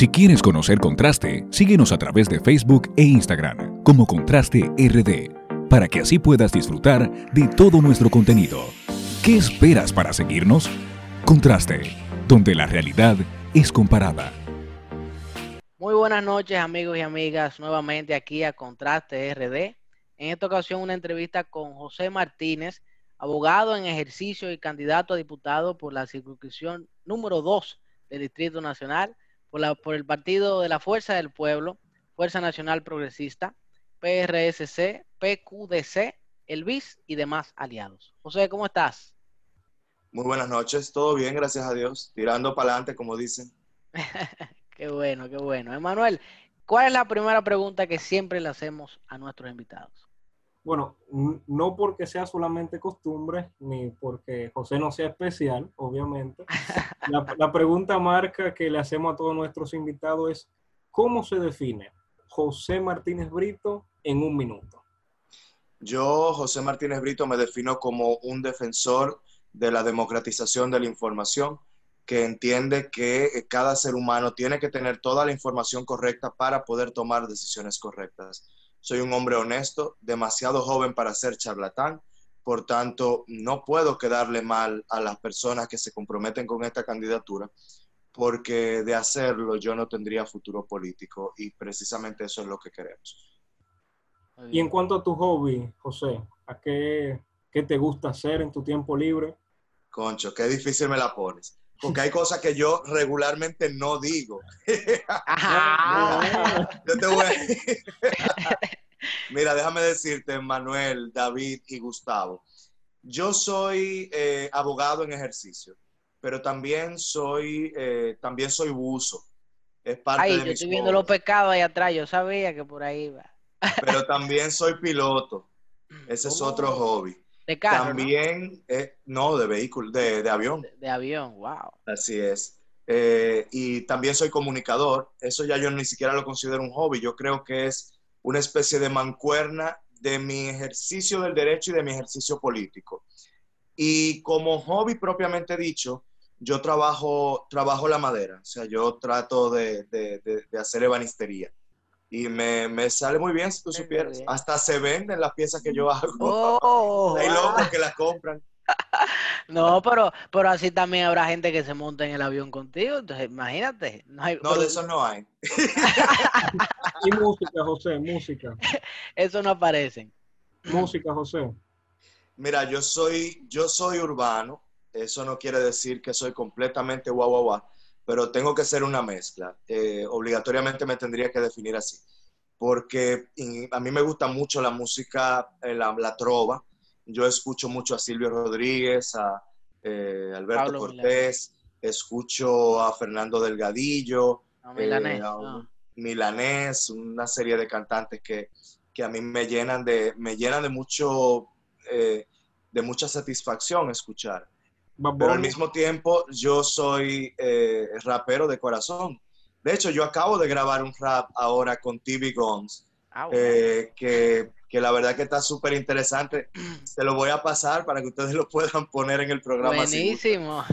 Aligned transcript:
Si 0.00 0.08
quieres 0.08 0.40
conocer 0.40 0.78
Contraste, 0.78 1.44
síguenos 1.50 1.92
a 1.92 1.98
través 1.98 2.26
de 2.26 2.40
Facebook 2.40 2.90
e 2.96 3.02
Instagram 3.02 3.82
como 3.82 4.06
Contraste 4.06 4.60
RD, 4.78 5.68
para 5.68 5.88
que 5.88 6.00
así 6.00 6.18
puedas 6.18 6.52
disfrutar 6.52 7.10
de 7.34 7.46
todo 7.48 7.82
nuestro 7.82 8.08
contenido. 8.08 8.64
¿Qué 9.22 9.36
esperas 9.36 9.92
para 9.92 10.14
seguirnos? 10.14 10.70
Contraste, 11.26 11.82
donde 12.26 12.54
la 12.54 12.64
realidad 12.64 13.18
es 13.52 13.70
comparada. 13.70 14.32
Muy 15.76 15.92
buenas 15.92 16.24
noches 16.24 16.56
amigos 16.56 16.96
y 16.96 17.02
amigas, 17.02 17.60
nuevamente 17.60 18.14
aquí 18.14 18.42
a 18.42 18.54
Contraste 18.54 19.34
RD. 19.34 19.76
En 20.16 20.30
esta 20.32 20.46
ocasión 20.46 20.80
una 20.80 20.94
entrevista 20.94 21.44
con 21.44 21.74
José 21.74 22.08
Martínez, 22.08 22.80
abogado 23.18 23.76
en 23.76 23.84
ejercicio 23.84 24.50
y 24.50 24.56
candidato 24.56 25.12
a 25.12 25.18
diputado 25.18 25.76
por 25.76 25.92
la 25.92 26.06
circunscripción 26.06 26.88
número 27.04 27.42
2 27.42 27.78
del 28.08 28.20
Distrito 28.22 28.62
Nacional 28.62 29.14
por, 29.50 29.94
el 29.94 30.06
Partido 30.06 30.60
de 30.60 30.68
la 30.68 30.80
Fuerza 30.80 31.14
del 31.14 31.30
Pueblo, 31.30 31.78
Fuerza 32.14 32.40
Nacional 32.40 32.82
Progresista, 32.82 33.54
PRSC, 33.98 35.04
PQDC, 35.18 36.14
el 36.46 36.64
BIS 36.64 37.00
y 37.06 37.16
demás 37.16 37.52
aliados. 37.56 38.14
José, 38.22 38.48
¿cómo 38.48 38.66
estás? 38.66 39.14
Muy 40.12 40.24
buenas 40.24 40.48
noches, 40.48 40.92
todo 40.92 41.14
bien, 41.14 41.34
gracias 41.34 41.64
a 41.66 41.74
Dios, 41.74 42.12
tirando 42.14 42.54
para 42.54 42.70
adelante, 42.70 42.94
como 42.94 43.16
dicen. 43.16 43.52
qué 44.76 44.88
bueno, 44.88 45.28
qué 45.28 45.36
bueno. 45.36 45.72
Emanuel, 45.72 46.20
¿cuál 46.66 46.86
es 46.86 46.92
la 46.92 47.04
primera 47.04 47.42
pregunta 47.42 47.86
que 47.86 47.98
siempre 47.98 48.40
le 48.40 48.48
hacemos 48.48 49.00
a 49.06 49.18
nuestros 49.18 49.50
invitados? 49.50 50.09
Bueno, 50.62 50.96
no 51.46 51.74
porque 51.74 52.06
sea 52.06 52.26
solamente 52.26 52.78
costumbre, 52.78 53.50
ni 53.60 53.90
porque 53.90 54.50
José 54.52 54.78
no 54.78 54.92
sea 54.92 55.08
especial, 55.08 55.70
obviamente. 55.76 56.44
La, 57.08 57.50
pregunta 57.50 57.98
marca 57.98 58.52
que 58.52 58.68
le 58.68 58.78
hacemos 58.78 59.14
a 59.14 59.16
todos 59.16 59.34
nuestros 59.34 59.72
invitados 59.72 60.30
es, 60.30 60.48
¿cómo 60.90 61.24
se 61.24 61.36
define 61.36 61.90
José 62.28 62.78
Martínez 62.80 63.30
Brito 63.30 63.86
en 64.04 64.22
un 64.22 64.36
minuto? 64.36 64.82
Yo, 65.80 66.34
José 66.34 66.60
Martínez 66.60 67.00
Brito, 67.00 67.26
me 67.26 67.38
defino 67.38 67.78
como 67.78 68.18
un 68.18 68.42
defensor 68.42 69.22
de 69.54 69.70
la 69.70 69.82
democratización 69.82 70.70
de 70.70 70.80
la 70.80 70.86
información, 70.86 71.58
que 72.04 72.24
entiende 72.24 72.90
que 72.90 73.46
cada 73.48 73.76
ser 73.76 73.94
humano 73.94 74.34
tiene 74.34 74.58
que 74.58 74.68
tener 74.68 74.98
toda 74.98 75.24
la 75.24 75.32
información 75.32 75.86
correcta 75.86 76.34
para 76.36 76.64
poder 76.64 76.90
tomar 76.90 77.28
decisiones 77.28 77.78
correctas 77.78 78.50
soy 78.80 79.00
un 79.00 79.12
hombre 79.12 79.36
honesto, 79.36 79.96
demasiado 80.00 80.62
joven 80.62 80.94
para 80.94 81.14
ser 81.14 81.36
charlatán, 81.36 82.00
por 82.42 82.64
tanto, 82.64 83.24
no 83.28 83.62
puedo 83.64 83.98
quedarle 83.98 84.42
mal 84.42 84.84
a 84.88 85.00
las 85.00 85.18
personas 85.20 85.68
que 85.68 85.78
se 85.78 85.92
comprometen 85.92 86.46
con 86.46 86.64
esta 86.64 86.82
candidatura, 86.84 87.50
porque 88.12 88.82
de 88.82 88.94
hacerlo 88.94 89.56
yo 89.56 89.74
no 89.74 89.86
tendría 89.86 90.26
futuro 90.26 90.66
político 90.66 91.34
y 91.36 91.50
precisamente 91.50 92.24
eso 92.24 92.40
es 92.42 92.48
lo 92.48 92.58
que 92.58 92.70
queremos. 92.70 93.40
Y 94.50 94.58
en 94.58 94.70
cuanto 94.70 94.94
a 94.94 95.04
tu 95.04 95.14
hobby, 95.14 95.70
José, 95.78 96.26
¿a 96.46 96.58
qué, 96.58 97.20
qué 97.52 97.62
te 97.62 97.76
gusta 97.76 98.08
hacer 98.08 98.40
en 98.40 98.50
tu 98.50 98.62
tiempo 98.62 98.96
libre? 98.96 99.36
Concho, 99.90 100.32
qué 100.32 100.44
difícil 100.44 100.88
me 100.88 100.96
la 100.96 101.14
pones 101.14 101.59
porque 101.80 102.02
hay 102.02 102.10
cosas 102.10 102.40
que 102.40 102.54
yo 102.54 102.82
regularmente 102.86 103.72
no 103.72 103.98
digo. 103.98 104.40
yo 106.86 106.98
te 106.98 107.06
voy 107.06 107.24
Mira, 109.30 109.54
déjame 109.54 109.80
decirte, 109.80 110.38
Manuel, 110.40 111.10
David 111.12 111.62
y 111.68 111.78
Gustavo. 111.78 112.44
Yo 113.02 113.32
soy 113.32 114.10
eh, 114.12 114.50
abogado 114.52 115.04
en 115.04 115.12
ejercicio, 115.12 115.74
pero 116.20 116.42
también 116.42 116.98
soy, 116.98 117.72
eh, 117.76 118.18
también 118.20 118.50
soy 118.50 118.68
buzo. 118.68 119.24
Es 119.82 119.98
parte 119.98 120.24
Ay, 120.24 120.44
yo 120.44 120.52
estoy 120.52 120.68
viendo 120.68 120.92
los 120.92 121.06
pecados 121.06 121.52
ahí 121.52 121.62
atrás, 121.62 121.94
yo 121.94 122.06
sabía 122.06 122.54
que 122.54 122.64
por 122.64 122.82
ahí 122.82 123.08
va. 123.08 123.34
Pero 123.80 124.04
también 124.04 124.50
soy 124.50 124.78
piloto. 124.80 125.48
Ese 126.06 126.28
es 126.28 126.42
otro 126.42 126.70
oh. 126.70 126.76
hobby. 126.76 127.16
De 127.46 127.58
carro, 127.58 127.86
También, 127.86 128.52
¿no? 128.52 128.74
Eh, 128.76 128.98
no, 129.06 129.36
de 129.36 129.46
vehículo, 129.46 129.90
de, 129.90 130.28
avión. 130.28 130.64
De, 130.78 130.88
avión, 130.88 131.34
wow. 131.36 131.70
Así 131.86 132.18
es. 132.18 132.60
Eh, 132.86 133.46
y 133.50 133.82
también 133.82 134.14
soy 134.14 134.30
comunicador. 134.30 135.12
Eso 135.20 135.44
ya 135.44 135.56
yo 135.56 135.70
ni 135.70 135.84
siquiera 135.84 136.12
lo 136.12 136.24
considero 136.24 136.62
un 136.62 136.70
hobby. 136.70 137.00
Yo 137.00 137.16
creo 137.16 137.44
que 137.44 137.66
es 137.66 137.92
una 138.22 138.38
especie 138.38 138.78
de 138.78 138.88
mancuerna 138.88 139.78
de 140.00 140.18
mi 140.18 140.48
ejercicio 140.48 141.20
del 141.20 141.34
derecho 141.34 141.70
y 141.70 141.74
de 141.74 141.82
mi 141.82 141.92
ejercicio 141.92 142.38
político. 142.40 143.04
Y 143.74 144.22
como 144.22 144.60
hobby 144.60 144.94
propiamente 144.94 145.56
dicho, 145.56 146.04
yo 146.38 146.60
trabajo, 146.60 147.46
trabajo 147.50 147.88
la 147.88 147.98
madera. 147.98 148.38
O 148.40 148.44
sea, 148.44 148.64
yo 148.64 148.98
trato 148.98 149.50
de, 149.50 149.84
de, 149.84 150.20
de 150.20 150.58
hacer 150.58 150.82
ebanistería 150.82 151.52
y 152.10 152.28
me, 152.28 152.66
me, 152.66 152.90
sale 152.90 153.20
muy 153.20 153.32
bien 153.32 153.52
si 153.52 153.62
tú 153.62 153.72
supieras. 153.72 154.20
Hasta 154.26 154.58
se 154.58 154.80
venden 154.80 155.20
las 155.20 155.32
piezas 155.32 155.62
que 155.62 155.72
yo 155.72 155.90
hago. 155.90 156.12
Oh, 156.18 157.16
Hay 157.16 157.28
locos 157.28 157.68
que 157.68 157.78
las 157.78 157.94
compran. 157.94 158.42
No, 159.48 159.82
pero, 159.82 160.12
pero 160.30 160.48
así 160.48 160.70
también 160.70 161.06
habrá 161.06 161.26
gente 161.26 161.50
que 161.50 161.64
se 161.64 161.74
monta 161.74 162.06
en 162.06 162.12
el 162.12 162.22
avión 162.22 162.52
contigo. 162.52 162.98
Entonces, 162.98 163.28
imagínate. 163.28 164.04
No, 164.06 164.22
hay, 164.22 164.38
no 164.40 164.54
de 164.54 164.66
eso 164.66 164.86
no 164.86 165.04
hay. 165.04 165.26
y 167.04 167.10
música, 167.16 167.64
José, 167.64 167.98
música. 167.98 168.56
Eso 169.16 169.42
no 169.42 169.50
aparecen. 169.50 170.12
Música, 170.62 171.12
José. 171.12 171.50
Mira, 172.36 172.62
yo 172.70 172.80
soy, 172.80 173.44
yo 173.48 173.68
soy 173.68 173.98
urbano. 173.98 174.62
Eso 174.92 175.24
no 175.24 175.36
quiere 175.36 175.58
decir 175.58 176.00
que 176.00 176.14
soy 176.14 176.32
completamente 176.32 177.10
guau, 177.10 177.30
guau, 177.30 177.42
guau 177.42 177.62
pero 178.10 178.32
tengo 178.32 178.52
que 178.52 178.64
ser 178.64 178.82
una 178.82 179.02
mezcla. 179.02 179.56
Eh, 179.68 180.04
obligatoriamente 180.04 180.84
me 180.84 180.96
tendría 180.96 181.30
que 181.30 181.38
definir 181.38 181.76
así, 181.76 181.96
porque 182.58 183.28
a 183.70 183.78
mí 183.78 183.90
me 183.92 184.00
gusta 184.00 184.26
mucho 184.26 184.60
la 184.60 184.70
música, 184.70 185.48
eh, 185.62 185.74
la, 185.74 186.16
trova. 186.16 186.60
Yo 187.06 187.24
escucho 187.24 187.68
mucho 187.68 187.94
a 187.94 188.00
Silvio 188.00 188.28
Rodríguez, 188.28 189.14
a 189.14 189.40
eh, 189.80 190.32
Alberto 190.34 190.76
Cortés, 190.76 191.54
escucho 191.80 192.80
a 192.80 192.92
Fernando 192.94 193.38
Delgadillo, 193.38 194.42
Milanés, 194.74 195.22
Milanés, 195.94 196.90
una 196.90 197.28
serie 197.28 197.56
de 197.56 197.68
cantantes 197.68 198.20
que, 198.22 198.48
que, 198.92 199.04
a 199.04 199.08
mí 199.08 199.20
me 199.20 199.46
llenan 199.46 199.84
de, 199.84 200.14
me 200.16 200.36
llenan 200.36 200.64
de 200.64 200.68
mucho, 200.68 201.46
de 201.88 202.82
mucha 202.82 203.06
satisfacción 203.06 203.88
escuchar. 203.88 204.48
Pero 205.18 205.32
al 205.32 205.40
mismo 205.40 205.70
tiempo 205.70 206.24
yo 206.30 206.62
soy 206.62 207.34
eh, 207.38 207.88
rapero 208.04 208.46
de 208.46 208.58
corazón. 208.58 209.20
De 209.62 209.74
hecho, 209.74 209.90
yo 209.90 210.04
acabo 210.04 210.38
de 210.38 210.48
grabar 210.48 210.82
un 210.82 210.92
rap 210.98 211.30
ahora 211.34 211.76
con 211.76 211.98
TV 211.98 212.32
Guns, 212.32 212.86
ah, 213.10 213.28
eh, 213.32 213.92
que, 213.94 214.50
que, 214.68 214.80
la 214.80 214.90
verdad 214.90 215.16
que 215.16 215.22
está 215.22 215.40
súper 215.40 215.74
interesante. 215.74 216.48
Se 216.84 217.04
lo 217.04 217.14
voy 217.14 217.30
a 217.30 217.42
pasar 217.42 217.84
para 217.84 218.00
que 218.00 218.08
ustedes 218.08 218.34
lo 218.34 218.48
puedan 218.48 218.86
poner 218.90 219.20
en 219.20 219.30
el 219.30 219.40
programa. 219.40 219.76
Buenísimo, 219.76 220.64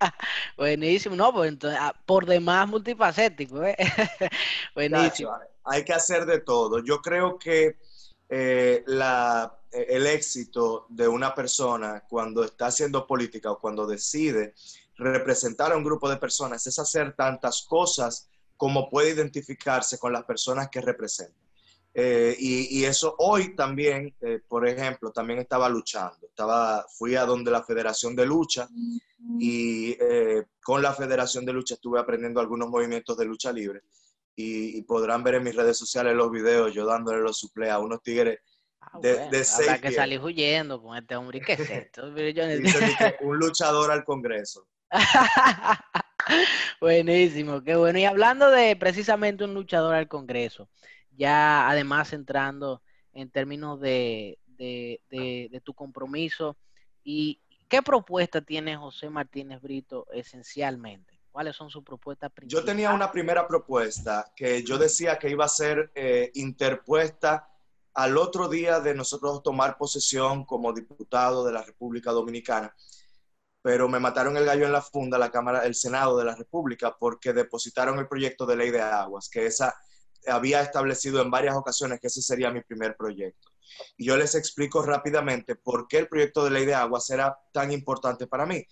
buenísimo. 0.56 1.16
No, 1.16 1.32
pues 1.32 1.48
entonces, 1.48 1.78
ah, 1.80 1.94
por 2.06 2.26
demás 2.26 2.68
multifacético. 2.68 3.62
¿eh? 3.64 3.76
Buenísimo. 4.74 5.30
hay 5.64 5.84
que 5.84 5.92
hacer 5.92 6.26
de 6.26 6.40
todo. 6.40 6.84
Yo 6.84 7.00
creo 7.02 7.38
que 7.38 7.76
eh, 8.28 8.82
la, 8.86 9.60
eh, 9.70 9.86
el 9.90 10.06
éxito 10.06 10.86
de 10.88 11.06
una 11.06 11.34
persona 11.34 12.02
cuando 12.08 12.42
está 12.42 12.66
haciendo 12.66 13.06
política 13.06 13.52
o 13.52 13.58
cuando 13.60 13.86
decide 13.86 14.54
representar 14.96 15.72
a 15.72 15.76
un 15.76 15.84
grupo 15.84 16.08
de 16.08 16.16
personas 16.16 16.66
es 16.66 16.78
hacer 16.78 17.14
tantas 17.14 17.62
cosas 17.62 18.28
como 18.56 18.88
puede 18.90 19.10
identificarse 19.10 19.98
con 19.98 20.12
las 20.12 20.24
personas 20.24 20.68
que 20.70 20.80
representa. 20.80 21.38
Eh, 21.98 22.36
y, 22.38 22.84
eso 22.84 23.14
hoy 23.18 23.54
también, 23.56 24.14
por 24.48 24.68
ejemplo, 24.68 25.12
también 25.12 25.38
estaba 25.38 25.66
luchando. 25.68 26.26
Estaba, 26.26 26.84
fui 26.90 27.16
a 27.16 27.24
donde 27.24 27.50
la 27.50 27.62
Federación 27.62 28.14
de 28.14 28.26
Lucha 28.26 28.68
y 29.38 29.96
con 30.62 30.82
la 30.82 30.92
Federación 30.92 31.46
de 31.46 31.54
Lucha 31.54 31.74
estuve 31.74 31.98
aprendiendo 31.98 32.40
algunos 32.40 32.68
movimientos 32.68 33.16
de 33.16 33.24
lucha 33.24 33.50
libre 33.50 33.82
y, 34.36 34.82
podrán 34.82 35.24
ver 35.24 35.36
en 35.36 35.44
mis 35.44 35.56
redes 35.56 35.78
sociales 35.78 36.14
los 36.14 36.30
videos 36.30 36.74
yo 36.74 36.84
dándole 36.84 37.22
los 37.22 37.38
suple 37.38 37.70
a 37.70 37.78
unos 37.78 38.02
tigres 38.02 38.38
ah, 38.82 38.98
de, 39.00 39.14
bueno, 39.14 39.30
de 39.30 39.80
que 39.80 39.92
salí 39.92 40.18
huyendo 40.18 40.80
con 40.82 40.96
este 40.96 41.16
hombre. 41.16 41.40
¿Qué 41.40 41.54
es 41.54 41.70
esto? 41.70 42.02
un 43.22 43.38
luchador 43.38 43.90
al 43.90 44.04
Congreso. 44.04 44.68
Buenísimo, 46.80 47.62
qué 47.62 47.76
bueno. 47.76 47.98
Y 47.98 48.04
hablando 48.04 48.50
de 48.50 48.76
precisamente 48.76 49.44
un 49.44 49.54
luchador 49.54 49.94
al 49.94 50.06
Congreso, 50.06 50.68
ya 51.12 51.68
además 51.68 52.12
entrando 52.12 52.82
en 53.14 53.30
términos 53.30 53.80
de, 53.80 54.38
de, 54.46 55.00
de 55.08 55.60
tu 55.64 55.72
compromiso, 55.72 56.58
¿y 57.02 57.40
qué 57.68 57.80
propuesta 57.80 58.42
tiene 58.42 58.76
José 58.76 59.08
Martínez 59.08 59.62
Brito 59.62 60.06
esencialmente? 60.12 61.15
¿Cuáles 61.36 61.54
son 61.54 61.68
sus 61.68 61.84
propuestas 61.84 62.32
principales? 62.32 62.64
Yo 62.64 62.64
tenía 62.64 62.94
una 62.94 63.12
primera 63.12 63.46
propuesta 63.46 64.32
que 64.34 64.62
yo 64.62 64.78
decía 64.78 65.18
que 65.18 65.28
iba 65.28 65.44
a 65.44 65.48
ser 65.48 65.92
eh, 65.94 66.30
interpuesta 66.32 67.46
al 67.92 68.16
otro 68.16 68.48
día 68.48 68.80
de 68.80 68.94
nosotros 68.94 69.42
tomar 69.42 69.76
posesión 69.76 70.46
como 70.46 70.72
diputado 70.72 71.44
de 71.44 71.52
la 71.52 71.62
República 71.62 72.10
Dominicana. 72.10 72.74
pero 73.60 73.86
me 73.86 74.00
mataron 74.00 74.34
el 74.38 74.46
gallo 74.46 74.64
en 74.64 74.72
la 74.72 74.80
funda 74.80 75.18
la 75.18 75.30
Cámara, 75.30 75.66
el 75.66 75.74
Senado 75.74 76.16
de 76.16 76.24
la 76.24 76.34
República, 76.34 76.96
porque 76.98 77.34
depositaron 77.34 77.98
el 77.98 78.08
proyecto 78.08 78.46
de 78.46 78.56
ley 78.56 78.70
de 78.70 78.80
aguas, 78.80 79.28
que 79.28 79.44
esa 79.44 79.74
había 80.28 80.62
establecido 80.62 81.20
en 81.20 81.30
varias 81.30 81.54
ocasiones 81.54 82.00
que 82.00 82.06
ese 82.06 82.22
sería 82.22 82.50
mi 82.50 82.62
primer 82.62 82.96
proyecto. 82.96 83.50
Y 83.98 84.06
yo 84.06 84.16
les 84.16 84.34
explico 84.34 84.82
rápidamente 84.82 85.54
por 85.54 85.86
qué 85.86 85.98
el 85.98 86.08
proyecto 86.08 86.44
de 86.44 86.50
ley 86.52 86.64
de 86.64 86.74
aguas 86.74 87.10
era 87.10 87.38
tan 87.52 87.72
importante 87.72 88.26
para 88.26 88.46
mí 88.46 88.66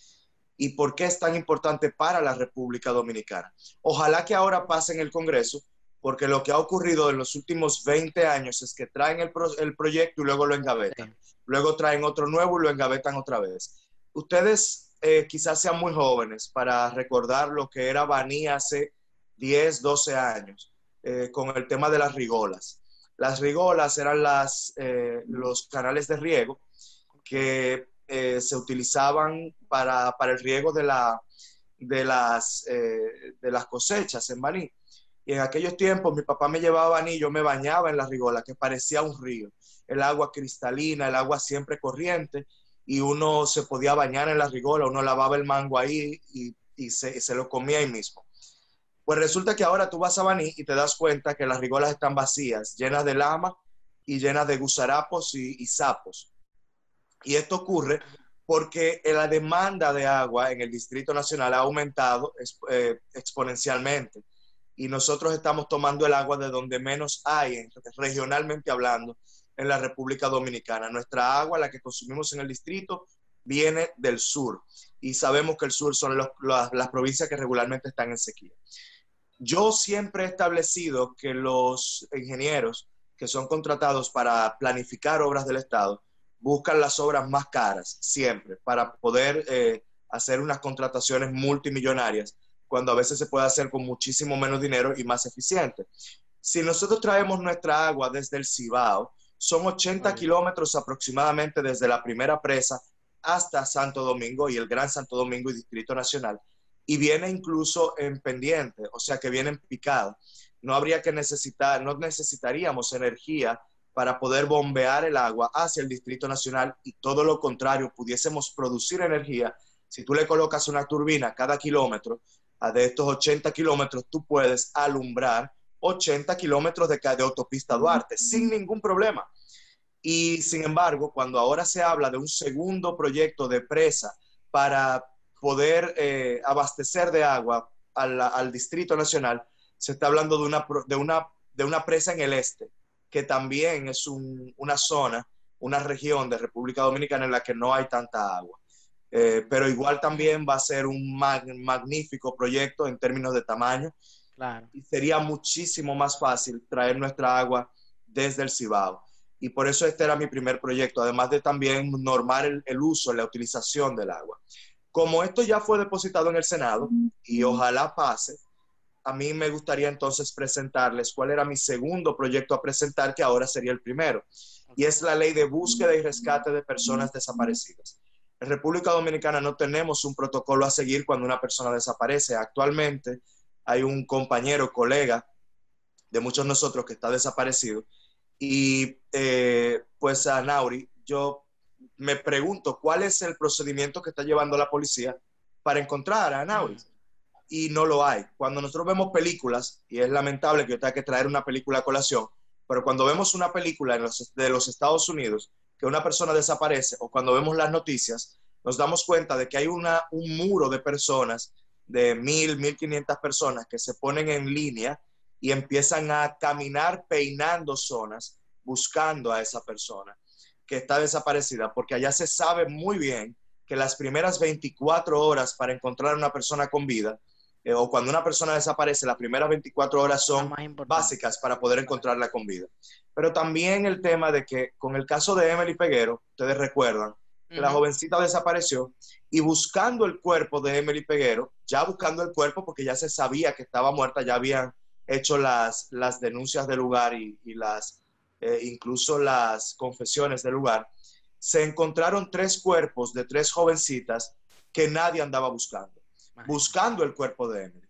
y 0.56 0.71
por 0.71 0.95
qué 0.95 1.05
es 1.06 1.19
tan 1.19 1.35
importante 1.35 1.91
para 1.91 2.21
la 2.21 2.35
República 2.35 2.91
Dominicana. 2.91 3.53
Ojalá 3.83 4.25
que 4.25 4.35
ahora 4.35 4.67
pase 4.67 4.95
en 4.95 5.01
el 5.01 5.11
Congreso, 5.11 5.62
porque 6.01 6.29
lo 6.29 6.43
que 6.43 6.53
ha 6.53 6.59
ocurrido 6.59 7.11
en 7.11 7.17
los 7.17 7.35
últimos 7.35 7.83
20 7.85 8.27
años 8.27 8.62
es 8.62 8.75
que 8.75 8.87
traen 8.87 9.21
el, 9.21 9.33
proyecto 9.75 10.23
y 10.23 10.25
luego 10.25 10.47
lo 10.47 10.55
engavetan. 10.55 11.17
Luego 11.47 11.77
traen 11.77 12.05
otro 12.05 12.27
nuevo 12.27 12.61
y 12.61 12.65
lo 12.65 12.71
engavetan 12.71 13.17
otra 13.17 13.41
vez. 13.41 13.87
Ustedes 14.12 14.95
eh, 15.01 15.27
quizás 15.27 15.61
sean 15.61 15.79
muy 15.79 15.93
jóvenes 15.93 16.51
para 16.53 16.91
recordar 16.91 17.49
lo 17.49 17.69
que 17.69 17.89
era 17.89 18.05
Baní 18.05 18.47
hace 18.47 18.93
10, 19.37 19.83
12 19.83 20.15
años, 20.15 20.73
eh, 21.03 21.31
con 21.33 21.56
el 21.56 21.67
tema 21.67 21.91
de 21.91 21.99
las 21.99 22.15
rigolas. 22.15 22.81
Las 23.17 23.41
rigolas 23.41 23.97
eran 23.99 24.23
las, 24.23 24.73
eh, 24.77 25.23
los 25.29 25.69
canales 25.69 26.06
de 26.06 26.17
riego 26.17 26.61
que 27.25 27.89
eh, 28.06 28.41
se 28.41 28.56
utilizaban 28.56 29.55
para, 29.69 30.12
para, 30.12 30.33
el 30.33 30.39
riego 30.39 30.73
de, 30.73 30.83
la, 30.83 31.21
de, 31.79 32.05
las, 32.05 32.67
eh, 32.69 33.35
de 33.41 33.51
las 33.51 33.67
cosechas 33.67 34.29
en 34.31 34.41
Baní. 34.41 34.71
Y 35.27 35.33
en 35.33 35.41
aquellos 35.41 35.77
tiempos 35.77 36.15
mi 36.15 36.23
papá 36.23 36.49
me 36.49 36.61
llevaba 36.61 36.87
a 36.87 37.01
Baní, 37.01 37.19
yo 37.19 37.31
me 37.31 37.43
bañaba 37.43 37.91
en 37.91 37.97
la 37.97 38.06
rigola, 38.06 38.43
que 38.43 38.55
parecía 38.55 39.03
un 39.03 39.23
río. 39.23 39.51
El 39.87 40.03
agua 40.03 40.31
cristalina, 40.33 41.09
el 41.09 41.15
agua 41.15 41.39
siempre 41.39 41.79
corriente, 41.79 42.47
y 42.87 43.01
uno 43.01 43.47
se 43.47 43.62
podía 43.62 43.95
bañar 43.95 44.29
en 44.29 44.39
la 44.39 44.49
rigola, 44.49 44.87
uno 44.87 45.03
lavaba 45.03 45.37
el 45.37 45.45
mango 45.45 45.79
ahí 45.79 46.21
y, 46.33 46.55
y 46.77 46.91
se, 46.91 47.21
se, 47.21 47.35
lo 47.35 47.49
comía 47.49 47.79
ahí 47.79 47.87
mismo. 47.87 48.27
Pues 49.05 49.19
resulta 49.19 49.56
que 49.56 49.65
ahora 49.65 49.89
tú 49.89 49.99
vas 49.99 50.19
a 50.19 50.23
Baní 50.23 50.53
y 50.56 50.65
te 50.65 50.75
das 50.75 50.97
cuenta 50.97 51.35
que 51.35 51.47
las 51.47 51.61
rigolas 51.61 51.91
están 51.91 52.15
vacías, 52.15 52.77
llenas 52.77 53.05
de 53.05 53.15
lama 53.15 53.55
y 54.06 54.19
llenas 54.19 54.47
de 54.47 54.59
gusarapos 54.59 55.35
y, 55.35 55.56
y 55.59 55.67
sapos. 55.67 56.33
Y 57.25 57.37
esto 57.37 57.56
ocurre 57.56 58.00
porque 58.47 59.00
la 59.05 59.26
demanda 59.26 59.93
de 59.93 60.06
agua 60.06 60.53
en 60.53 60.61
el 60.61 60.71
Distrito 60.71 61.15
Nacional 61.15 61.55
ha 61.55 61.59
aumentado 61.59 62.35
eh, 62.69 63.00
exponencialmente 63.15 64.23
y 64.76 64.88
nosotros 64.88 65.32
estamos 65.32 65.69
tomando 65.69 66.05
el 66.05 66.15
agua 66.15 66.37
de 66.37 66.49
donde 66.49 66.79
menos 66.79 67.23
hay, 67.25 67.69
regionalmente 67.97 68.71
hablando, 68.71 69.17
en 69.56 69.69
la 69.69 69.79
República 69.79 70.29
Dominicana. 70.29 70.91
Nuestra 70.91 71.41
agua, 71.41 71.59
la 71.59 71.71
que 71.71 71.81
consumimos 71.81 72.32
en 72.32 72.41
el 72.41 72.49
distrito, 72.49 73.06
viene 73.44 73.91
del 73.97 74.19
sur 74.19 74.62
y 75.00 75.15
sabemos 75.15 75.56
que 75.56 75.67
el 75.67 75.70
sur 75.70 75.94
son 75.94 76.19
las 76.19 76.88
provincias 76.91 77.29
que 77.29 77.37
regularmente 77.37 77.91
están 77.91 78.11
en 78.11 78.19
sequía. 78.19 78.53
Yo 79.38 79.73
siempre 79.73 80.25
he 80.25 80.29
establecido 80.29 81.15
que 81.15 81.35
los 81.35 82.09
ingenieros 82.15 82.88
que 83.17 83.29
son 83.29 83.47
contratados 83.47 84.11
para 84.11 84.56
planificar 84.59 85.23
obras 85.23 85.47
del 85.47 85.56
Estado 85.56 86.03
buscan 86.44 86.79
las 86.79 87.00
obras 87.00 87.26
más 87.31 87.46
caras 87.46 87.96
siempre 88.02 88.56
para 88.64 88.93
poder 88.96 89.46
eh, 89.49 89.82
hacer 90.11 90.41
unas 90.41 90.58
contrataciones 90.58 91.32
multimillonarias 91.32 92.37
cuando 92.69 92.93
a 92.93 92.94
veces 92.94 93.19
se 93.19 93.26
puede 93.26 93.46
hacer 93.46 93.70
con 93.70 93.87
muchísimo 93.87 94.37
menos 94.37 94.61
dinero 94.61 94.93
y 94.94 95.05
más 95.05 95.25
eficiente. 95.25 95.87
Si 96.43 96.61
nosotros 96.61 97.00
traemos 97.00 97.41
nuestra 97.41 97.88
agua 97.88 98.11
desde 98.11 98.37
el 98.37 98.44
Cibao, 98.44 99.14
son 99.38 99.67
80 99.67 100.14
kilómetros 100.14 100.75
aproximadamente 100.75 101.62
desde 101.62 101.88
la 101.88 102.02
primera 102.02 102.38
presa 102.43 102.79
hasta 103.23 103.64
Santo 103.64 104.02
Domingo 104.02 104.50
y 104.50 104.58
el 104.58 104.69
Gran 104.69 104.91
Santo 104.91 105.17
Domingo 105.17 105.49
y 105.49 105.55
Distrito 105.55 105.94
Nacional. 105.94 106.38
Y 106.85 106.99
viene 106.99 107.31
incluso 107.31 107.94
en 107.96 108.20
pendiente, 108.20 108.82
o 108.93 109.00
sea 109.00 109.17
que 109.17 109.31
viene 109.31 109.49
en 109.49 109.58
picado. 109.61 110.19
No 110.61 110.75
habría 110.75 111.00
que 111.00 111.11
necesitar, 111.11 111.81
no 111.81 111.96
necesitaríamos 111.96 112.93
energía 112.93 113.58
para 113.94 114.19
poder 114.19 114.44
bombear 114.46 115.05
el 115.05 115.17
agua 115.17 115.50
hacia 115.55 115.82
el 115.82 115.88
Distrito 115.88 116.29
Nacional 116.29 116.75
y 116.82 116.93
todo 116.94 117.25
lo 117.25 117.41
contrario, 117.41 117.93
pudiésemos 117.96 118.52
producir 118.55 119.00
energía. 119.00 119.56
Si 119.88 120.05
tú 120.05 120.12
le 120.12 120.26
colocas 120.26 120.69
una 120.69 120.85
turbina 120.85 121.35
cada 121.35 121.56
kilómetro, 121.56 122.20
de 122.73 122.85
estos 122.85 123.06
80 123.06 123.52
kilómetros, 123.52 124.05
tú 124.08 124.25
puedes 124.25 124.70
alumbrar 124.75 125.52
80 125.81 126.37
kilómetros 126.37 126.88
de, 126.88 126.99
de 126.99 127.23
autopista 127.23 127.76
Duarte 127.76 128.17
sin 128.17 128.50
ningún 128.50 128.81
problema. 128.81 129.26
Y 130.00 130.43
sin 130.43 130.64
embargo, 130.64 131.12
cuando 131.12 131.38
ahora 131.38 131.64
se 131.64 131.82
habla 131.82 132.11
de 132.11 132.19
un 132.19 132.29
segundo 132.29 132.96
proyecto 132.96 133.49
de 133.49 133.61
presa 133.61 134.14
para 134.50 135.05
poder 135.41 135.94
eh, 135.96 136.41
abastecer 136.44 137.11
de 137.11 137.25
agua 137.25 137.70
al, 137.94 138.20
al, 138.20 138.52
Distrito 138.52 138.96
Nacional, 138.96 139.43
se 139.76 139.93
está 139.93 140.06
hablando 140.06 140.38
de 140.38 140.44
una, 140.44 140.67
de, 140.87 140.96
una, 140.96 141.26
de 141.52 141.64
una 141.64 141.85
presa 141.85 142.12
en 142.12 142.20
el 142.20 142.32
este, 142.32 142.70
que 143.14 143.22
también 143.22 143.87
es 143.88 144.08
una 144.08 144.76
zona, 144.76 145.25
una 145.61 145.78
región 145.78 146.28
de 146.28 146.37
República 146.37 146.82
Dominicana 146.82 147.26
en 147.26 147.31
la 147.31 147.44
que 147.44 147.55
no 147.55 147.72
hay 147.72 147.87
tanta 147.87 148.37
agua. 148.37 148.58
Eh, 149.08 149.46
pero 149.49 149.69
igual 149.69 150.00
también 150.00 150.44
va 150.44 150.55
a 150.55 150.58
ser 150.58 150.84
un 150.84 151.16
magnífico 151.16 152.34
proyecto 152.34 152.88
en 152.88 152.99
términos 152.99 153.32
de 153.32 153.43
tamaño. 153.43 153.94
Y 154.72 154.82
sería 154.82 155.20
muchísimo 155.20 155.94
más 155.94 156.19
fácil 156.19 156.66
traer 156.69 156.99
nuestra 156.99 157.38
agua 157.38 157.70
desde 158.05 158.43
el 158.43 158.50
Cibao. 158.50 159.00
Y 159.38 159.50
por 159.50 159.69
eso 159.69 159.87
este 159.87 160.02
era 160.02 160.17
mi 160.17 160.26
primer 160.26 160.60
proyecto, 160.60 161.00
además 161.00 161.31
de 161.31 161.40
también 161.40 161.93
normar 162.02 162.46
el, 162.46 162.64
el 162.67 162.82
uso, 162.82 163.12
la 163.12 163.22
utilización 163.22 163.94
del 163.94 164.10
agua. 164.10 164.40
Como 164.90 165.22
esto 165.22 165.44
ya 165.44 165.60
fue 165.60 165.78
depositado 165.78 166.31
en 166.31 166.37
el 166.37 166.44
Senado 166.44 166.88
y 167.22 167.44
ojalá 167.44 167.94
pase, 167.94 168.38
a 169.05 169.12
mí 169.12 169.35
me 169.35 169.51
gustaría 169.51 169.89
entonces 169.89 170.33
presentarles 170.33 171.12
cuál 171.12 171.31
era 171.31 171.45
mi 171.45 171.56
segundo 171.56 172.17
proyecto 172.17 172.55
a 172.55 172.62
presentar, 172.62 173.15
que 173.15 173.23
ahora 173.23 173.47
sería 173.47 173.71
el 173.71 173.83
primero, 173.83 174.25
y 174.77 174.85
es 174.85 175.03
la 175.03 175.15
ley 175.15 175.35
de 175.35 175.45
búsqueda 175.45 175.95
y 175.95 176.01
rescate 176.01 176.51
de 176.51 176.62
personas 176.62 177.12
desaparecidas. 177.12 178.01
En 178.41 178.49
República 178.49 178.91
Dominicana 178.93 179.41
no 179.41 179.56
tenemos 179.56 180.05
un 180.05 180.15
protocolo 180.15 180.65
a 180.65 180.71
seguir 180.71 181.05
cuando 181.05 181.27
una 181.27 181.41
persona 181.41 181.71
desaparece. 181.71 182.35
Actualmente 182.35 183.21
hay 183.65 183.83
un 183.83 184.05
compañero, 184.06 184.73
colega 184.73 185.27
de 186.11 186.21
muchos 186.21 186.45
de 186.45 186.49
nosotros 186.49 186.85
que 186.85 186.95
está 186.95 187.11
desaparecido. 187.11 187.85
Y 188.39 188.99
eh, 189.12 189.85
pues 189.99 190.27
a 190.27 190.43
Nauri, 190.43 190.89
yo 191.06 191.45
me 191.99 192.17
pregunto 192.17 192.79
cuál 192.81 193.03
es 193.03 193.23
el 193.23 193.37
procedimiento 193.37 194.03
que 194.03 194.11
está 194.11 194.25
llevando 194.25 194.56
la 194.56 194.69
policía 194.69 195.17
para 195.62 195.81
encontrar 195.81 196.35
a 196.35 196.45
Nauri 196.45 196.77
y 197.49 197.69
no 197.69 197.85
lo 197.85 198.05
hay. 198.05 198.25
Cuando 198.37 198.61
nosotros 198.61 198.87
vemos 198.87 199.11
películas, 199.12 199.82
y 199.88 200.00
es 200.00 200.08
lamentable 200.08 200.67
que 200.67 200.73
yo 200.73 200.79
tenga 200.79 200.94
que 200.94 201.03
traer 201.03 201.27
una 201.27 201.44
película 201.44 201.79
a 201.79 201.84
colación, 201.84 202.27
pero 202.67 202.82
cuando 202.82 203.05
vemos 203.05 203.34
una 203.34 203.53
película 203.53 203.98
de 203.98 204.48
los 204.48 204.69
Estados 204.69 205.08
Unidos, 205.08 205.51
que 205.79 205.86
una 205.86 206.03
persona 206.03 206.32
desaparece, 206.32 206.96
o 207.01 207.10
cuando 207.10 207.34
vemos 207.34 207.56
las 207.56 207.70
noticias, 207.70 208.39
nos 208.65 208.77
damos 208.77 209.05
cuenta 209.05 209.36
de 209.36 209.48
que 209.48 209.58
hay 209.58 209.67
una, 209.67 210.03
un 210.10 210.36
muro 210.36 210.69
de 210.69 210.79
personas, 210.79 211.53
de 211.86 212.15
mil, 212.15 212.56
mil 212.56 212.77
quinientas 212.77 213.19
personas, 213.19 213.67
que 213.67 213.79
se 213.79 213.94
ponen 213.94 214.31
en 214.31 214.46
línea 214.46 214.98
y 215.41 215.53
empiezan 215.53 216.10
a 216.10 216.36
caminar 216.41 217.05
peinando 217.06 217.77
zonas, 217.77 218.39
buscando 218.63 219.31
a 219.31 219.43
esa 219.43 219.63
persona 219.63 220.17
que 220.67 220.79
está 220.79 220.98
desaparecida, 220.98 221.74
porque 221.74 221.94
allá 221.94 222.10
se 222.10 222.27
sabe 222.27 222.67
muy 222.67 222.96
bien 222.96 223.36
que 223.67 223.77
las 223.77 223.96
primeras 223.96 224.39
24 224.39 225.20
horas 225.20 225.55
para 225.55 225.74
encontrar 225.74 226.15
a 226.15 226.17
una 226.17 226.32
persona 226.32 226.69
con 226.69 226.86
vida 226.86 227.20
eh, 227.65 227.73
o 227.73 227.89
cuando 227.89 228.11
una 228.11 228.23
persona 228.23 228.55
desaparece, 228.55 229.06
las 229.06 229.17
primeras 229.17 229.49
24 229.49 230.03
horas 230.03 230.25
son 230.27 230.53
básicas 230.87 231.39
para 231.39 231.59
poder 231.59 231.79
encontrarla 231.79 232.31
con 232.31 232.47
vida. 232.47 232.67
Pero 233.15 233.33
también 233.33 233.87
el 233.87 234.03
tema 234.03 234.31
de 234.31 234.44
que 234.44 234.73
con 234.77 234.97
el 234.97 235.06
caso 235.06 235.35
de 235.35 235.51
Emily 235.51 235.75
Peguero, 235.75 236.23
ustedes 236.31 236.59
recuerdan, 236.59 237.15
que 237.49 237.61
la 237.61 237.71
jovencita 237.71 238.21
desapareció 238.21 238.93
y 239.31 239.39
buscando 239.41 240.06
el 240.06 240.21
cuerpo 240.21 240.61
de 240.61 240.79
Emily 240.79 241.05
Peguero, 241.05 241.53
ya 241.67 241.85
buscando 241.85 242.23
el 242.23 242.33
cuerpo 242.33 242.65
porque 242.65 242.85
ya 242.85 242.97
se 242.97 243.09
sabía 243.09 243.55
que 243.55 243.63
estaba 243.63 243.93
muerta, 243.93 244.23
ya 244.23 244.35
habían 244.35 244.75
hecho 245.06 245.39
las, 245.39 245.87
las 245.91 246.21
denuncias 246.21 246.67
del 246.67 246.79
lugar 246.79 247.15
y, 247.15 247.39
las, 247.44 248.03
eh, 248.41 248.59
incluso 248.63 249.19
las 249.19 249.75
confesiones 249.79 250.43
del 250.43 250.55
lugar, 250.55 250.89
se 251.39 251.63
encontraron 251.63 252.31
tres 252.31 252.61
cuerpos 252.61 253.13
de 253.13 253.25
tres 253.25 253.53
jovencitas 253.53 254.35
que 254.73 254.89
nadie 254.89 255.23
andaba 255.23 255.49
buscando 255.49 256.04
buscando 256.46 257.05
el 257.05 257.14
cuerpo 257.14 257.48
de 257.48 257.64
Emily. 257.64 257.88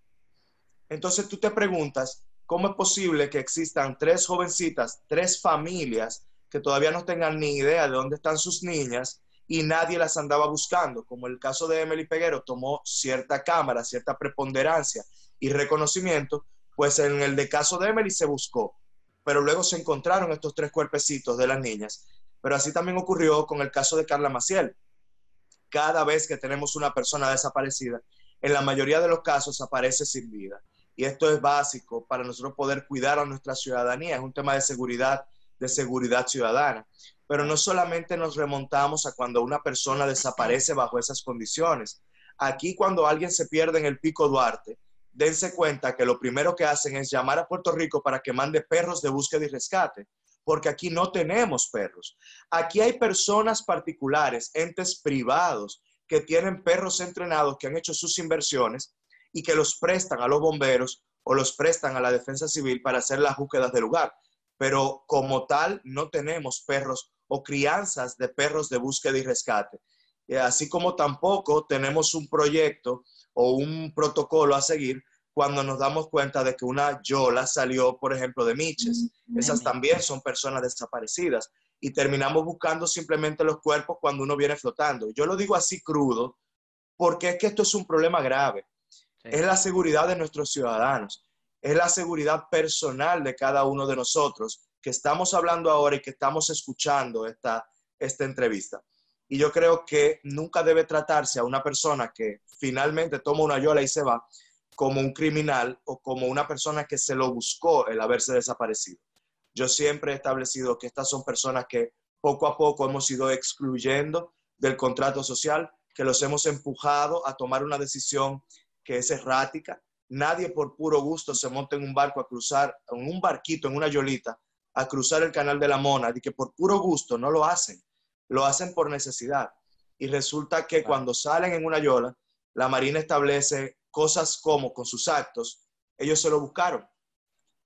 Entonces 0.89 1.29
tú 1.29 1.39
te 1.39 1.51
preguntas, 1.51 2.25
¿cómo 2.47 2.69
es 2.69 2.75
posible 2.75 3.31
que 3.31 3.39
existan 3.39 3.97
tres 3.99 4.27
jovencitas, 4.27 5.03
tres 5.07 5.41
familias 5.41 6.27
que 6.49 6.61
todavía 6.61 6.91
no 6.91 7.05
tengan 7.05 7.39
ni 7.39 7.57
idea 7.57 7.89
de 7.89 7.95
dónde 7.95 8.17
están 8.17 8.39
sus 8.39 8.63
niñas 8.63 9.23
y 9.47 9.63
nadie 9.63 9.99
las 9.99 10.17
andaba 10.17 10.47
buscando? 10.47 11.05
Como 11.05 11.27
el 11.27 11.39
caso 11.39 11.67
de 11.67 11.81
Emily 11.81 12.07
Peguero 12.07 12.43
tomó 12.43 12.81
cierta 12.85 13.43
cámara, 13.43 13.83
cierta 13.85 14.17
preponderancia 14.17 15.05
y 15.41 15.51
reconocimiento, 15.51 16.47
pues 16.77 16.99
en 16.99 17.23
el 17.23 17.37
de 17.37 17.49
caso 17.49 17.79
de 17.79 17.89
Emily 17.89 18.11
se 18.11 18.27
buscó, 18.27 18.77
pero 19.25 19.41
luego 19.41 19.63
se 19.63 19.77
encontraron 19.77 20.33
estos 20.33 20.55
tres 20.55 20.71
cuerpecitos 20.71 21.37
de 21.39 21.47
las 21.47 21.61
niñas. 21.61 22.07
Pero 22.41 22.57
así 22.57 22.73
también 22.73 22.99
ocurrió 22.99 23.47
con 23.47 23.63
el 23.63 23.71
caso 23.71 23.97
de 23.97 24.05
Carla 24.05 24.29
Maciel 24.29 24.77
cada 25.75 26.05
vez 26.05 26.29
que 26.29 26.37
tenemos 26.37 26.77
una 26.77 26.95
persona 26.95 27.29
desaparecida, 27.31 28.01
en 28.45 28.53
la 28.53 28.61
mayoría 28.61 29.01
de 29.01 29.09
los 29.09 29.23
casos 29.23 29.63
aparece 29.63 30.05
sin 30.05 30.31
vida. 30.31 30.63
Y 30.95 31.07
esto 31.07 31.31
es 31.31 31.41
básico 31.41 32.05
para 32.05 32.25
nosotros 32.25 32.53
poder 32.55 32.87
cuidar 32.87 33.19
a 33.19 33.25
nuestra 33.25 33.55
ciudadanía. 33.55 34.17
Es 34.17 34.21
un 34.23 34.35
tema 34.35 34.53
de 34.53 34.61
seguridad, 34.61 35.25
de 35.59 35.67
seguridad 35.67 36.27
ciudadana. 36.27 36.87
Pero 37.27 37.47
no 37.47 37.57
solamente 37.57 38.19
nos 38.19 38.37
remontamos 38.37 39.07
a 39.07 39.13
cuando 39.13 39.41
una 39.41 39.63
persona 39.63 40.07
desaparece 40.07 40.75
bajo 40.75 40.99
esas 40.99 41.23
condiciones. 41.23 42.03
Aquí 42.37 42.75
cuando 42.75 43.07
alguien 43.07 43.31
se 43.31 43.47
pierde 43.47 43.79
en 43.79 43.87
el 43.87 43.99
Pico 43.99 44.29
Duarte, 44.29 44.79
dense 45.11 45.55
cuenta 45.55 45.97
que 45.97 46.05
lo 46.05 46.21
primero 46.21 46.55
que 46.55 46.67
hacen 46.67 46.99
es 46.99 47.11
llamar 47.11 47.39
a 47.39 47.49
Puerto 47.49 47.73
Rico 47.73 48.03
para 48.03 48.21
que 48.21 48.35
mande 48.35 48.61
perros 48.61 49.01
de 49.01 49.09
búsqueda 49.09 49.47
y 49.47 49.49
rescate, 49.49 50.07
porque 50.45 50.69
aquí 50.69 50.91
no 50.91 51.11
tenemos 51.11 51.71
perros. 51.73 52.19
Aquí 52.51 52.83
hay 52.83 52.99
personas 52.99 53.63
particulares, 53.63 54.51
entes 54.53 55.01
privados, 55.01 55.81
que 56.07 56.21
tienen 56.21 56.63
perros 56.63 57.01
entrenados, 57.01 57.57
que 57.59 57.67
han 57.67 57.77
hecho 57.77 57.95
sus 57.95 58.19
inversiones 58.19 58.95
y 59.33 59.43
que 59.43 59.55
los 59.55 59.79
prestan 59.79 60.21
a 60.21 60.29
los 60.29 60.41
bomberos 60.41 61.05
o 61.25 61.35
los 61.35 61.55
prestan 61.57 61.97
a 61.97 62.01
la 62.01 62.13
defensa 62.13 62.49
civil 62.49 62.83
para 62.83 62.99
hacer 62.99 63.19
las 63.19 63.37
búsquedas 63.37 63.73
del 63.73 63.83
lugar. 63.83 64.15
Pero 64.57 65.05
como 65.07 65.47
tal, 65.47 65.81
no 65.85 66.11
tenemos 66.11 66.63
perros 66.67 67.13
o 67.29 67.43
crianzas 67.43 68.17
de 68.17 68.29
perros 68.29 68.69
de 68.69 68.77
búsqueda 68.77 69.19
y 69.19 69.23
rescate. 69.23 69.81
Eh, 70.29 70.39
así 70.39 70.69
como 70.69 70.95
tampoco 70.95 71.67
tenemos 71.67 72.15
un 72.15 72.29
proyecto 72.29 73.05
o 73.33 73.53
un 73.53 73.93
protocolo 73.95 74.55
a 74.55 74.63
seguir 74.63 75.03
cuando 75.33 75.65
nos 75.65 75.81
damos 75.81 76.09
cuenta 76.09 76.45
de 76.45 76.55
que 76.55 76.65
una 76.65 77.01
yola 77.03 77.47
salió, 77.47 77.99
por 77.99 78.15
ejemplo, 78.15 78.45
de 78.45 78.55
Miches. 78.55 79.11
Mm, 79.27 79.39
Esas 79.39 79.63
también 79.63 80.01
son 80.01 80.21
personas 80.21 80.63
desaparecidas 80.63 81.51
y 81.85 81.91
terminamos 81.91 82.47
buscando 82.47 82.87
simplemente 82.87 83.45
los 83.45 83.61
cuerpos 83.61 83.99
cuando 84.01 84.23
uno 84.23 84.39
viene 84.39 84.57
flotando. 84.57 85.11
Yo 85.11 85.27
lo 85.27 85.37
digo 85.37 85.55
así 85.55 85.83
crudo 85.83 86.39
porque 86.97 87.29
es 87.29 87.39
que 87.39 87.49
esto 87.49 87.61
es 87.61 87.75
un 87.75 87.87
problema 87.87 88.23
grave. 88.23 88.69
Es 89.23 89.45
la 89.45 89.55
seguridad 89.55 90.09
de 90.09 90.17
nuestros 90.17 90.51
ciudadanos, 90.51 91.27
es 91.61 91.77
la 91.77 91.91
seguridad 91.91 92.45
personal 92.51 93.23
de 93.23 93.35
cada 93.35 93.65
uno 93.65 93.87
de 93.87 93.97
nosotros 93.97 94.67
que 94.81 94.89
estamos 94.89 95.35
hablando 95.35 95.71
ahora 95.71 95.97
y 95.97 96.01
que 96.01 96.13
estamos 96.13 96.49
escuchando 96.49 97.27
esta, 97.27 97.69
esta 97.99 98.25
entrevista. 98.25 98.83
Y 99.29 99.37
yo 99.37 99.53
creo 99.53 99.85
que 99.85 100.21
nunca 100.23 100.63
debe 100.63 100.85
tratarse 100.85 101.39
a 101.39 101.45
una 101.45 101.63
persona 101.63 102.15
que 102.15 102.41
finalmente 102.59 103.19
toma 103.19 103.45
una 103.45 103.59
yola 103.59 103.83
y 103.83 103.89
se 103.89 104.03
va 104.03 104.27
como 104.75 105.03
un 105.03 105.13
criminal 105.13 105.79
o 105.85 106.01
como 106.01 106.29
una 106.29 106.49
persona 106.49 106.85
que 106.85 106.97
se 106.97 107.15
lo 107.15 107.35
buscó 107.35 107.87
el 107.89 108.01
haberse 108.01 108.33
desaparecido. 108.33 109.03
Yo 109.55 109.69
siempre 109.69 110.13
he 110.13 110.17
establecido 110.17 110.79
que 110.79 110.87
estas 110.87 111.09
son 111.09 111.25
personas 111.25 111.67
que 111.69 111.93
poco 112.21 112.47
a 112.47 112.57
poco 112.57 112.89
hemos 112.89 113.11
ido 113.11 113.31
excluyendo 113.31 114.35
del 114.57 114.77
contrato 114.77 115.23
social, 115.23 115.71
que 115.95 116.05
los 116.05 116.21
hemos 116.23 116.47
empujado 116.47 117.27
a 117.27 117.35
tomar 117.37 117.65
una 117.65 117.79
decisión 117.79 118.43
que 118.83 118.99
es 118.99 119.11
errática. 119.11 119.81
Nadie 120.09 120.51
por 120.51 120.77
puro 120.77 121.01
gusto 121.01 121.35
se 121.35 121.49
monta 121.49 121.77
en 121.77 121.85
un 121.85 121.95
barco 121.95 122.21
a 122.21 122.27
cruzar, 122.27 122.77
en 122.91 123.09
un 123.09 123.21
barquito, 123.21 123.69
en 123.69 123.77
una 123.77 123.89
yolita, 123.89 124.39
a 124.75 124.89
cruzar 124.89 125.23
el 125.23 125.33
canal 125.33 125.61
de 125.61 125.69
la 125.69 125.77
Mona, 125.77 126.13
y 126.15 126.21
que 126.21 126.33
por 126.33 126.55
puro 126.55 126.79
gusto 126.79 127.17
no 127.17 127.31
lo 127.31 127.45
hacen 127.45 127.83
lo 128.29 128.45
hacen 128.45 128.75
por 128.75 128.91
necesidad. 128.91 129.51
Y 129.99 130.09
resulta 130.09 130.67
que 130.67 130.83
cuando 130.83 131.15
salen 131.15 131.53
en 131.53 131.65
una 131.65 131.79
yola, 131.79 132.17
la 132.55 132.69
Marina 132.69 132.99
establece 132.99 133.79
cosas 133.91 134.39
como 134.39 134.73
con 134.73 134.85
sus 134.85 135.09
actos, 135.09 135.67
ellos 135.97 136.21
se 136.21 136.31
lo 136.31 136.41
buscaron. 136.41 136.85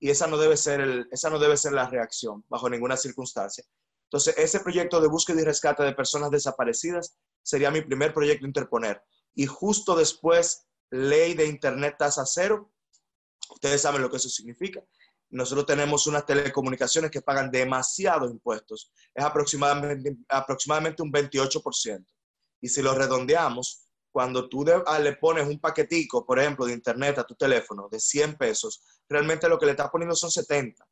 Y 0.01 0.11
esa 0.11 0.27
no 0.27 0.37
debe 0.37 0.57
ser, 0.57 1.07
esa 1.11 1.31
no 1.31 1.39
debe 1.39 1.57
ser 1.57 1.73
la 1.73 1.89
reacción 1.89 2.45
bajo 2.49 2.71
ninguna 2.71 2.97
circunstancia. 2.97 3.65
Entonces, 4.05 4.35
ese 4.39 4.61
proyecto 4.61 5.01
de 5.01 5.09
búsqueda 5.09 5.41
y 5.41 5.45
rescate 5.45 5.83
de 5.83 5.93
personas 5.93 6.31
desaparecidas 6.31 7.19
sería 7.43 7.71
mi 7.71 7.83
primer 7.83 8.15
proyecto 8.15 8.45
a 8.45 8.49
interponer. 8.49 9.03
Y 9.35 9.47
justo 9.47 9.95
después, 9.95 10.67
ley 10.91 11.35
de 11.35 11.47
Internet 11.47 11.97
tasa 11.99 12.25
cero. 12.25 12.73
Ustedes 13.51 13.83
saben 13.83 14.03
lo 14.03 14.11
que 14.11 14.17
eso 14.17 14.29
significa. 14.29 14.83
Nosotros 15.31 15.67
tenemos 15.67 16.07
unas 16.07 16.25
telecomunicaciones 16.25 17.11
que 17.11 17.21
pagan 17.21 17.51
demasiados 17.51 18.31
impuestos. 18.31 18.91
Es 19.15 19.25
aproximadamente, 19.25 20.17
aproximadamente 20.29 21.03
un 21.03 21.13
28%. 21.13 22.07
Y 22.61 22.69
si 22.69 22.83
lo 22.83 22.95
redondeamos, 22.95 23.88
cuando 24.19 24.49
tú 24.49 24.65
ah, 24.85 24.99
le 24.99 25.15
pones 25.15 25.47
un 25.47 25.61
paquetico, 25.61 26.27
por 26.27 26.41
ejemplo, 26.41 26.67
de 26.67 26.73
internet 26.73 27.19
a 27.19 27.25
tu 27.25 27.37
teléfono 27.37 27.89
de 27.89 28.01
100 28.01 28.37
pesos, 28.37 28.83
realmente 29.09 29.49
lo 29.49 29.61
que 29.61 29.67
le 29.67 29.71
estás 29.71 29.91
poniendo 29.91 30.17
son 30.17 30.29
70, 30.29 30.85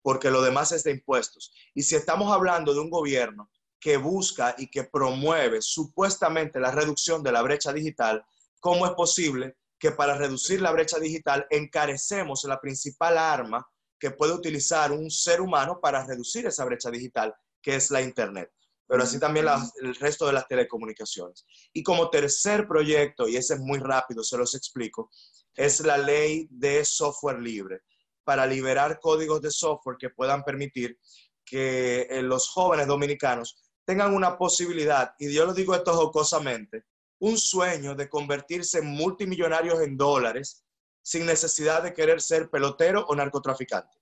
porque 0.00 0.30
lo 0.30 0.40
demás 0.40 0.72
es 0.72 0.82
de 0.84 0.92
impuestos. 0.92 1.52
Y 1.74 1.82
si 1.82 1.94
estamos 1.94 2.32
hablando 2.32 2.72
de 2.72 2.80
un 2.80 2.88
gobierno 2.88 3.50
que 3.78 3.98
busca 3.98 4.54
y 4.56 4.70
que 4.70 4.84
promueve 4.84 5.60
supuestamente 5.60 6.58
la 6.58 6.70
reducción 6.70 7.22
de 7.22 7.32
la 7.32 7.42
brecha 7.42 7.70
digital, 7.70 8.24
¿cómo 8.60 8.86
es 8.86 8.92
posible 8.92 9.58
que 9.78 9.90
para 9.90 10.16
reducir 10.16 10.62
la 10.62 10.72
brecha 10.72 10.98
digital 10.98 11.46
encarecemos 11.50 12.44
la 12.44 12.62
principal 12.62 13.18
arma 13.18 13.68
que 13.98 14.10
puede 14.10 14.32
utilizar 14.32 14.90
un 14.90 15.10
ser 15.10 15.42
humano 15.42 15.80
para 15.82 16.06
reducir 16.06 16.46
esa 16.46 16.64
brecha 16.64 16.90
digital, 16.90 17.34
que 17.60 17.74
es 17.74 17.90
la 17.90 18.00
Internet, 18.00 18.50
pero 18.90 19.04
así 19.04 19.20
también 19.20 19.46
el 19.82 19.94
resto 19.94 20.26
de 20.26 20.32
las 20.32 20.48
telecomunicaciones. 20.48 21.46
Y 21.72 21.80
como 21.80 22.10
tercer 22.10 22.66
proyecto, 22.66 23.28
y 23.28 23.36
ese 23.36 23.54
es 23.54 23.60
muy 23.60 23.78
rápido, 23.78 24.24
se 24.24 24.36
los 24.36 24.56
explico, 24.56 25.12
es 25.54 25.78
la 25.78 25.96
ley 25.96 26.48
de 26.50 26.84
software 26.84 27.38
libre, 27.38 27.82
para 28.24 28.44
liberar 28.46 28.98
códigos 28.98 29.40
de 29.42 29.52
software 29.52 29.96
que 29.96 30.10
puedan 30.10 30.42
permitir 30.42 30.98
que 31.44 32.08
eh, 32.10 32.20
los 32.20 32.48
jóvenes 32.48 32.88
dominicanos 32.88 33.62
tengan 33.84 34.12
una 34.12 34.36
posibilidad, 34.36 35.14
y 35.20 35.32
yo 35.32 35.46
lo 35.46 35.54
digo 35.54 35.76
esto 35.76 35.92
jocosamente, 35.94 36.86
un 37.20 37.38
sueño 37.38 37.94
de 37.94 38.08
convertirse 38.08 38.80
en 38.80 38.86
multimillonarios 38.86 39.80
en 39.82 39.96
dólares 39.96 40.64
sin 41.00 41.26
necesidad 41.26 41.84
de 41.84 41.94
querer 41.94 42.20
ser 42.20 42.50
pelotero 42.50 43.06
o 43.06 43.14
narcotraficante. 43.14 43.99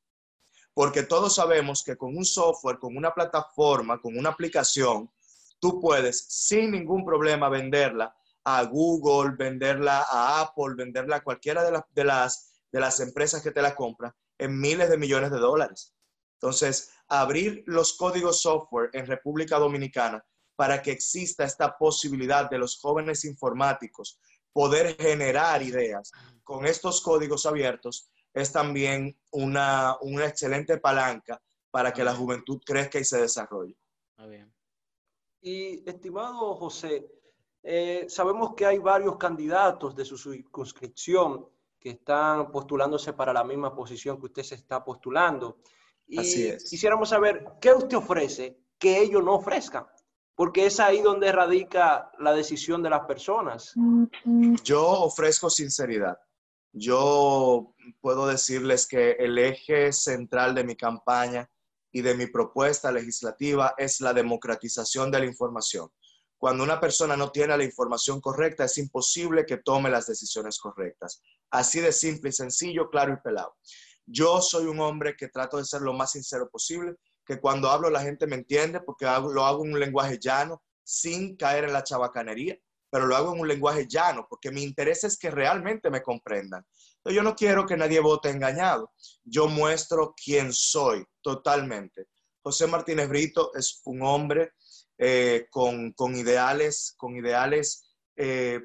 Porque 0.78 1.02
todos 1.02 1.34
sabemos 1.34 1.82
que 1.82 1.96
con 1.96 2.16
un 2.16 2.24
software, 2.24 2.78
con 2.78 2.96
una 2.96 3.12
plataforma, 3.12 4.00
con 4.00 4.16
una 4.16 4.28
aplicación, 4.28 5.10
tú 5.58 5.80
puedes 5.80 6.26
sin 6.28 6.70
ningún 6.70 7.04
problema 7.04 7.48
venderla 7.48 8.16
a 8.44 8.62
Google, 8.62 9.34
venderla 9.36 10.06
a 10.08 10.40
Apple, 10.40 10.76
venderla 10.76 11.16
a 11.16 11.24
cualquiera 11.24 11.68
de, 11.68 11.82
de, 11.90 12.04
las, 12.04 12.62
de 12.70 12.78
las 12.78 13.00
empresas 13.00 13.42
que 13.42 13.50
te 13.50 13.60
la 13.60 13.74
compran 13.74 14.14
en 14.38 14.60
miles 14.60 14.88
de 14.88 14.98
millones 14.98 15.32
de 15.32 15.38
dólares. 15.38 15.96
Entonces, 16.34 16.92
abrir 17.08 17.64
los 17.66 17.94
códigos 17.94 18.40
software 18.40 18.90
en 18.92 19.08
República 19.08 19.58
Dominicana 19.58 20.24
para 20.54 20.80
que 20.80 20.92
exista 20.92 21.42
esta 21.42 21.76
posibilidad 21.76 22.48
de 22.48 22.58
los 22.58 22.78
jóvenes 22.78 23.24
informáticos 23.24 24.20
poder 24.52 24.94
generar 24.96 25.60
ideas 25.60 26.12
con 26.44 26.66
estos 26.66 27.00
códigos 27.00 27.46
abiertos 27.46 28.12
es 28.32 28.52
también 28.52 29.16
una, 29.30 29.96
excelente 30.24 30.78
palanca 30.78 31.40
para 31.70 31.92
que 31.92 32.04
la 32.04 32.14
juventud 32.14 32.60
crezca 32.64 32.98
y 32.98 33.04
se 33.04 33.20
desarrolle. 33.20 33.76
Y 35.40 35.88
estimado 35.88 36.54
José, 36.56 37.10
eh, 37.62 38.06
sabemos 38.08 38.54
que 38.54 38.66
hay 38.66 38.78
varios 38.78 39.16
candidatos 39.16 39.94
de 39.94 40.04
su 40.04 40.16
circunscripción 40.16 41.46
que 41.78 41.90
están 41.90 42.50
postulándose 42.50 43.12
para 43.12 43.32
la 43.32 43.44
misma 43.44 43.74
posición 43.74 44.18
que 44.18 44.26
usted 44.26 44.42
se 44.42 44.56
está 44.56 44.84
postulando. 44.84 45.58
Y 46.06 46.18
Así 46.18 46.46
es. 46.48 46.64
quisiéramos 46.68 47.10
saber 47.10 47.44
qué 47.60 47.72
usted 47.72 47.96
ofrece 47.96 48.58
que 48.78 49.00
ellos 49.00 49.22
no 49.22 49.34
ofrezcan 49.34 49.86
porque 50.38 50.66
es 50.66 50.78
ahí 50.78 51.02
donde 51.02 51.32
radica 51.32 52.12
la 52.20 52.32
decisión 52.32 52.80
de 52.80 52.90
las 52.90 53.06
personas. 53.06 53.74
Yo 54.62 54.88
ofrezco 54.88 55.50
sinceridad. 55.50 56.16
Yo 56.72 57.74
puedo 58.00 58.26
decirles 58.26 58.86
que 58.86 59.12
el 59.12 59.38
eje 59.38 59.92
central 59.92 60.54
de 60.54 60.64
mi 60.64 60.76
campaña 60.76 61.50
y 61.90 62.02
de 62.02 62.14
mi 62.14 62.26
propuesta 62.26 62.92
legislativa 62.92 63.74
es 63.78 64.00
la 64.00 64.12
democratización 64.12 65.10
de 65.10 65.20
la 65.20 65.26
información. 65.26 65.90
Cuando 66.36 66.62
una 66.62 66.80
persona 66.80 67.16
no 67.16 67.32
tiene 67.32 67.56
la 67.56 67.64
información 67.64 68.20
correcta, 68.20 68.64
es 68.64 68.78
imposible 68.78 69.44
que 69.44 69.56
tome 69.56 69.90
las 69.90 70.06
decisiones 70.06 70.58
correctas. 70.58 71.20
Así 71.50 71.80
de 71.80 71.92
simple 71.92 72.30
y 72.30 72.32
sencillo, 72.32 72.90
claro 72.90 73.14
y 73.14 73.16
pelado. 73.16 73.56
Yo 74.06 74.40
soy 74.40 74.66
un 74.66 74.80
hombre 74.80 75.16
que 75.16 75.28
trato 75.28 75.56
de 75.56 75.64
ser 75.64 75.82
lo 75.82 75.92
más 75.92 76.12
sincero 76.12 76.48
posible 76.48 76.94
que 77.28 77.40
cuando 77.40 77.68
hablo 77.68 77.90
la 77.90 78.00
gente 78.00 78.26
me 78.26 78.36
entiende 78.36 78.80
porque 78.80 79.04
lo 79.04 79.44
hago 79.44 79.64
en 79.64 79.74
un 79.74 79.80
lenguaje 79.80 80.18
llano, 80.18 80.62
sin 80.82 81.36
caer 81.36 81.64
en 81.64 81.74
la 81.74 81.84
chabacanería, 81.84 82.58
pero 82.90 83.06
lo 83.06 83.14
hago 83.14 83.34
en 83.34 83.40
un 83.40 83.48
lenguaje 83.48 83.86
llano 83.86 84.26
porque 84.30 84.50
mi 84.50 84.62
interés 84.62 85.04
es 85.04 85.18
que 85.18 85.30
realmente 85.30 85.90
me 85.90 86.02
comprendan. 86.02 86.64
Yo 87.10 87.22
no 87.22 87.34
quiero 87.34 87.66
que 87.66 87.76
nadie 87.76 88.00
vote 88.00 88.30
engañado. 88.30 88.92
Yo 89.24 89.48
muestro 89.48 90.14
quién 90.22 90.52
soy 90.52 91.04
totalmente. 91.22 92.06
José 92.42 92.66
Martínez 92.66 93.08
Brito 93.08 93.52
es 93.54 93.80
un 93.84 94.02
hombre 94.02 94.52
eh, 94.96 95.46
con, 95.50 95.94
ideales, 96.14 96.94
con 96.96 97.16
ideales, 97.16 97.94
eh, 98.16 98.60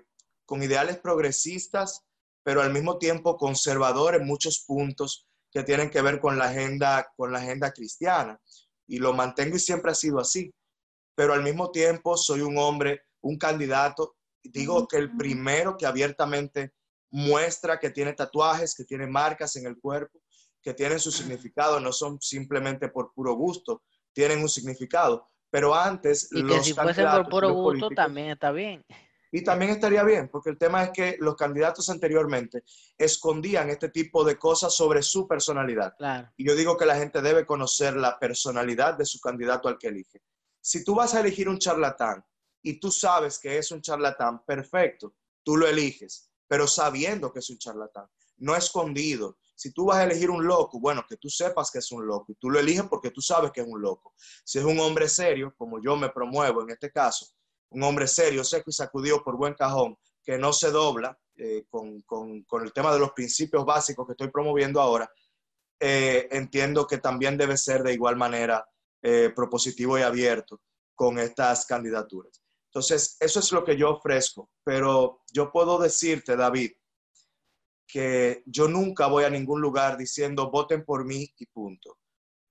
con 0.46 0.64
ideales 0.64 0.98
progresistas, 1.00 2.04
pero 2.44 2.62
al 2.62 2.72
mismo 2.72 2.98
tiempo 2.98 3.38
conservador 3.38 4.16
en 4.16 4.26
muchos 4.26 4.64
puntos 4.66 5.28
que 5.52 5.64
tienen 5.64 5.90
que 5.90 6.02
ver 6.02 6.20
con 6.20 6.38
la 6.38 6.46
agenda, 6.46 7.12
con 7.16 7.32
la 7.32 7.40
agenda 7.40 7.72
cristiana. 7.72 8.40
Y 8.88 9.00
lo 9.00 9.14
mantengo 9.14 9.56
y 9.56 9.60
siempre 9.60 9.92
ha 9.92 9.96
sido 9.96 10.20
así. 10.20 10.54
Pero 11.16 11.34
al 11.34 11.44
mismo 11.44 11.72
tiempo 11.72 12.18
soy 12.18 12.42
un 12.42 12.58
hombre 12.58 13.04
un 13.24 13.38
candidato, 13.38 14.16
digo 14.44 14.88
que 14.88 14.98
el 14.98 15.16
primero 15.16 15.78
que 15.78 15.86
abiertamente 15.86 16.74
muestra 17.14 17.80
que 17.80 17.92
tiene 17.92 18.14
tatuajes, 18.14 18.74
que 18.74 18.86
tiene 18.86 19.06
marcas 19.06 19.56
en 19.56 19.68
el 19.68 19.80
cuerpo, 19.80 20.20
que 20.64 20.74
tienen 20.74 21.00
su 21.00 21.12
significado, 21.12 21.80
no 21.80 21.94
son 21.94 22.20
simplemente 22.20 22.90
por 22.90 23.14
puro 23.14 23.36
gusto, 23.36 23.84
tienen 24.14 24.40
un 24.40 24.50
significado. 24.50 25.30
Pero 25.52 25.76
antes... 25.76 26.28
Y 26.32 26.44
que 26.44 26.64
si 26.64 26.74
fuese 26.74 27.04
por 27.04 27.30
puro 27.30 27.54
gusto 27.54 27.90
también 27.90 28.30
está 28.30 28.52
bien. 28.52 28.84
Y 29.32 29.44
también 29.44 29.70
estaría 29.70 30.04
bien, 30.04 30.28
porque 30.30 30.50
el 30.50 30.58
tema 30.58 30.84
es 30.84 30.90
que 30.92 31.18
los 31.20 31.36
candidatos 31.36 31.88
anteriormente 31.90 32.64
escondían 32.98 33.70
este 33.70 33.90
tipo 33.90 34.24
de 34.24 34.38
cosas 34.38 34.76
sobre 34.76 35.04
su 35.04 35.28
personalidad. 35.28 35.94
Y 36.36 36.48
yo 36.48 36.56
digo 36.56 36.78
que 36.78 36.86
la 36.86 36.98
gente 36.98 37.22
debe 37.22 37.46
conocer 37.46 37.96
la 37.96 38.18
personalidad 38.18 38.98
de 38.98 39.06
su 39.06 39.20
candidato 39.20 39.68
al 39.68 39.78
que 39.78 39.90
elige. 39.90 40.22
Si 40.62 40.84
tú 40.84 40.96
vas 40.96 41.14
a 41.14 41.20
elegir 41.20 41.48
un 41.48 41.60
charlatán 41.60 42.24
y 42.64 42.80
tú 42.80 42.90
sabes 42.90 43.38
que 43.38 43.60
es 43.60 43.70
un 43.72 43.82
charlatán, 43.82 44.44
perfecto, 44.46 45.14
tú 45.44 45.58
lo 45.58 45.68
eliges, 45.68 46.33
pero 46.54 46.68
sabiendo 46.68 47.34
que 47.34 47.40
es 47.40 47.50
un 47.50 47.58
charlatán, 47.58 48.06
no 48.38 48.56
escondido. 48.56 49.40
Si 49.56 49.72
tú 49.72 49.86
vas 49.86 49.98
a 49.98 50.04
elegir 50.04 50.30
un 50.30 50.46
loco, 50.46 50.80
bueno, 50.80 51.04
que 51.10 51.18
tú 51.18 51.28
sepas 51.28 51.72
que 51.72 51.80
es 51.80 51.92
un 51.92 52.06
loco 52.06 52.32
y 52.32 52.36
tú 52.36 52.48
lo 52.48 52.60
eliges 52.60 52.84
porque 52.84 53.10
tú 53.10 53.22
sabes 53.22 53.52
que 53.52 53.62
es 53.62 53.68
un 53.68 53.82
loco. 53.82 54.14
Si 54.46 54.60
es 54.60 54.64
un 54.64 54.80
hombre 54.80 55.10
serio, 55.10 55.56
como 55.58 55.82
yo 55.82 55.96
me 55.96 56.10
promuevo 56.10 56.62
en 56.62 56.70
este 56.70 56.92
caso, 56.92 57.26
un 57.72 57.82
hombre 57.82 58.08
serio, 58.08 58.44
seco 58.44 58.70
y 58.70 58.74
sacudido 58.74 59.24
por 59.24 59.36
buen 59.36 59.56
cajón, 59.56 59.98
que 60.24 60.38
no 60.38 60.54
se 60.54 60.70
dobla 60.70 61.18
eh, 61.38 61.66
con, 61.72 62.46
el 62.64 62.72
tema 62.72 62.94
de 62.94 63.00
los 63.00 63.14
principios 63.14 63.66
básicos 63.66 64.06
que 64.06 64.12
estoy 64.12 64.30
promoviendo 64.30 64.80
ahora, 64.80 65.12
eh, 65.80 66.28
entiendo 66.30 66.86
que 66.86 67.00
también 67.00 67.36
debe 67.36 67.58
ser 67.58 67.82
de 67.82 67.94
igual 67.94 68.16
manera 68.16 68.64
eh, 69.02 69.32
propositivo 69.36 69.98
y 69.98 70.04
abierto 70.04 70.62
con 70.94 71.18
estas 71.18 71.66
candidaturas. 71.66 72.43
Entonces, 72.74 73.18
eso 73.20 73.40
es 73.40 73.52
lo 73.52 73.64
que 73.64 73.78
yo 73.78 73.92
ofrezco, 73.92 74.50
pero 74.64 75.22
yo 75.32 75.52
puedo 75.52 75.78
decirte, 75.78 76.36
David, 76.36 76.72
que 77.86 78.42
yo 78.48 78.68
nunca 78.68 79.08
voy 79.08 79.26
a 79.26 79.30
ningún 79.30 79.62
lugar 79.62 79.98
diciendo 79.98 80.50
voten 80.50 80.84
por 80.84 81.06
mí 81.06 81.32
y 81.38 81.46
punto. 81.46 82.00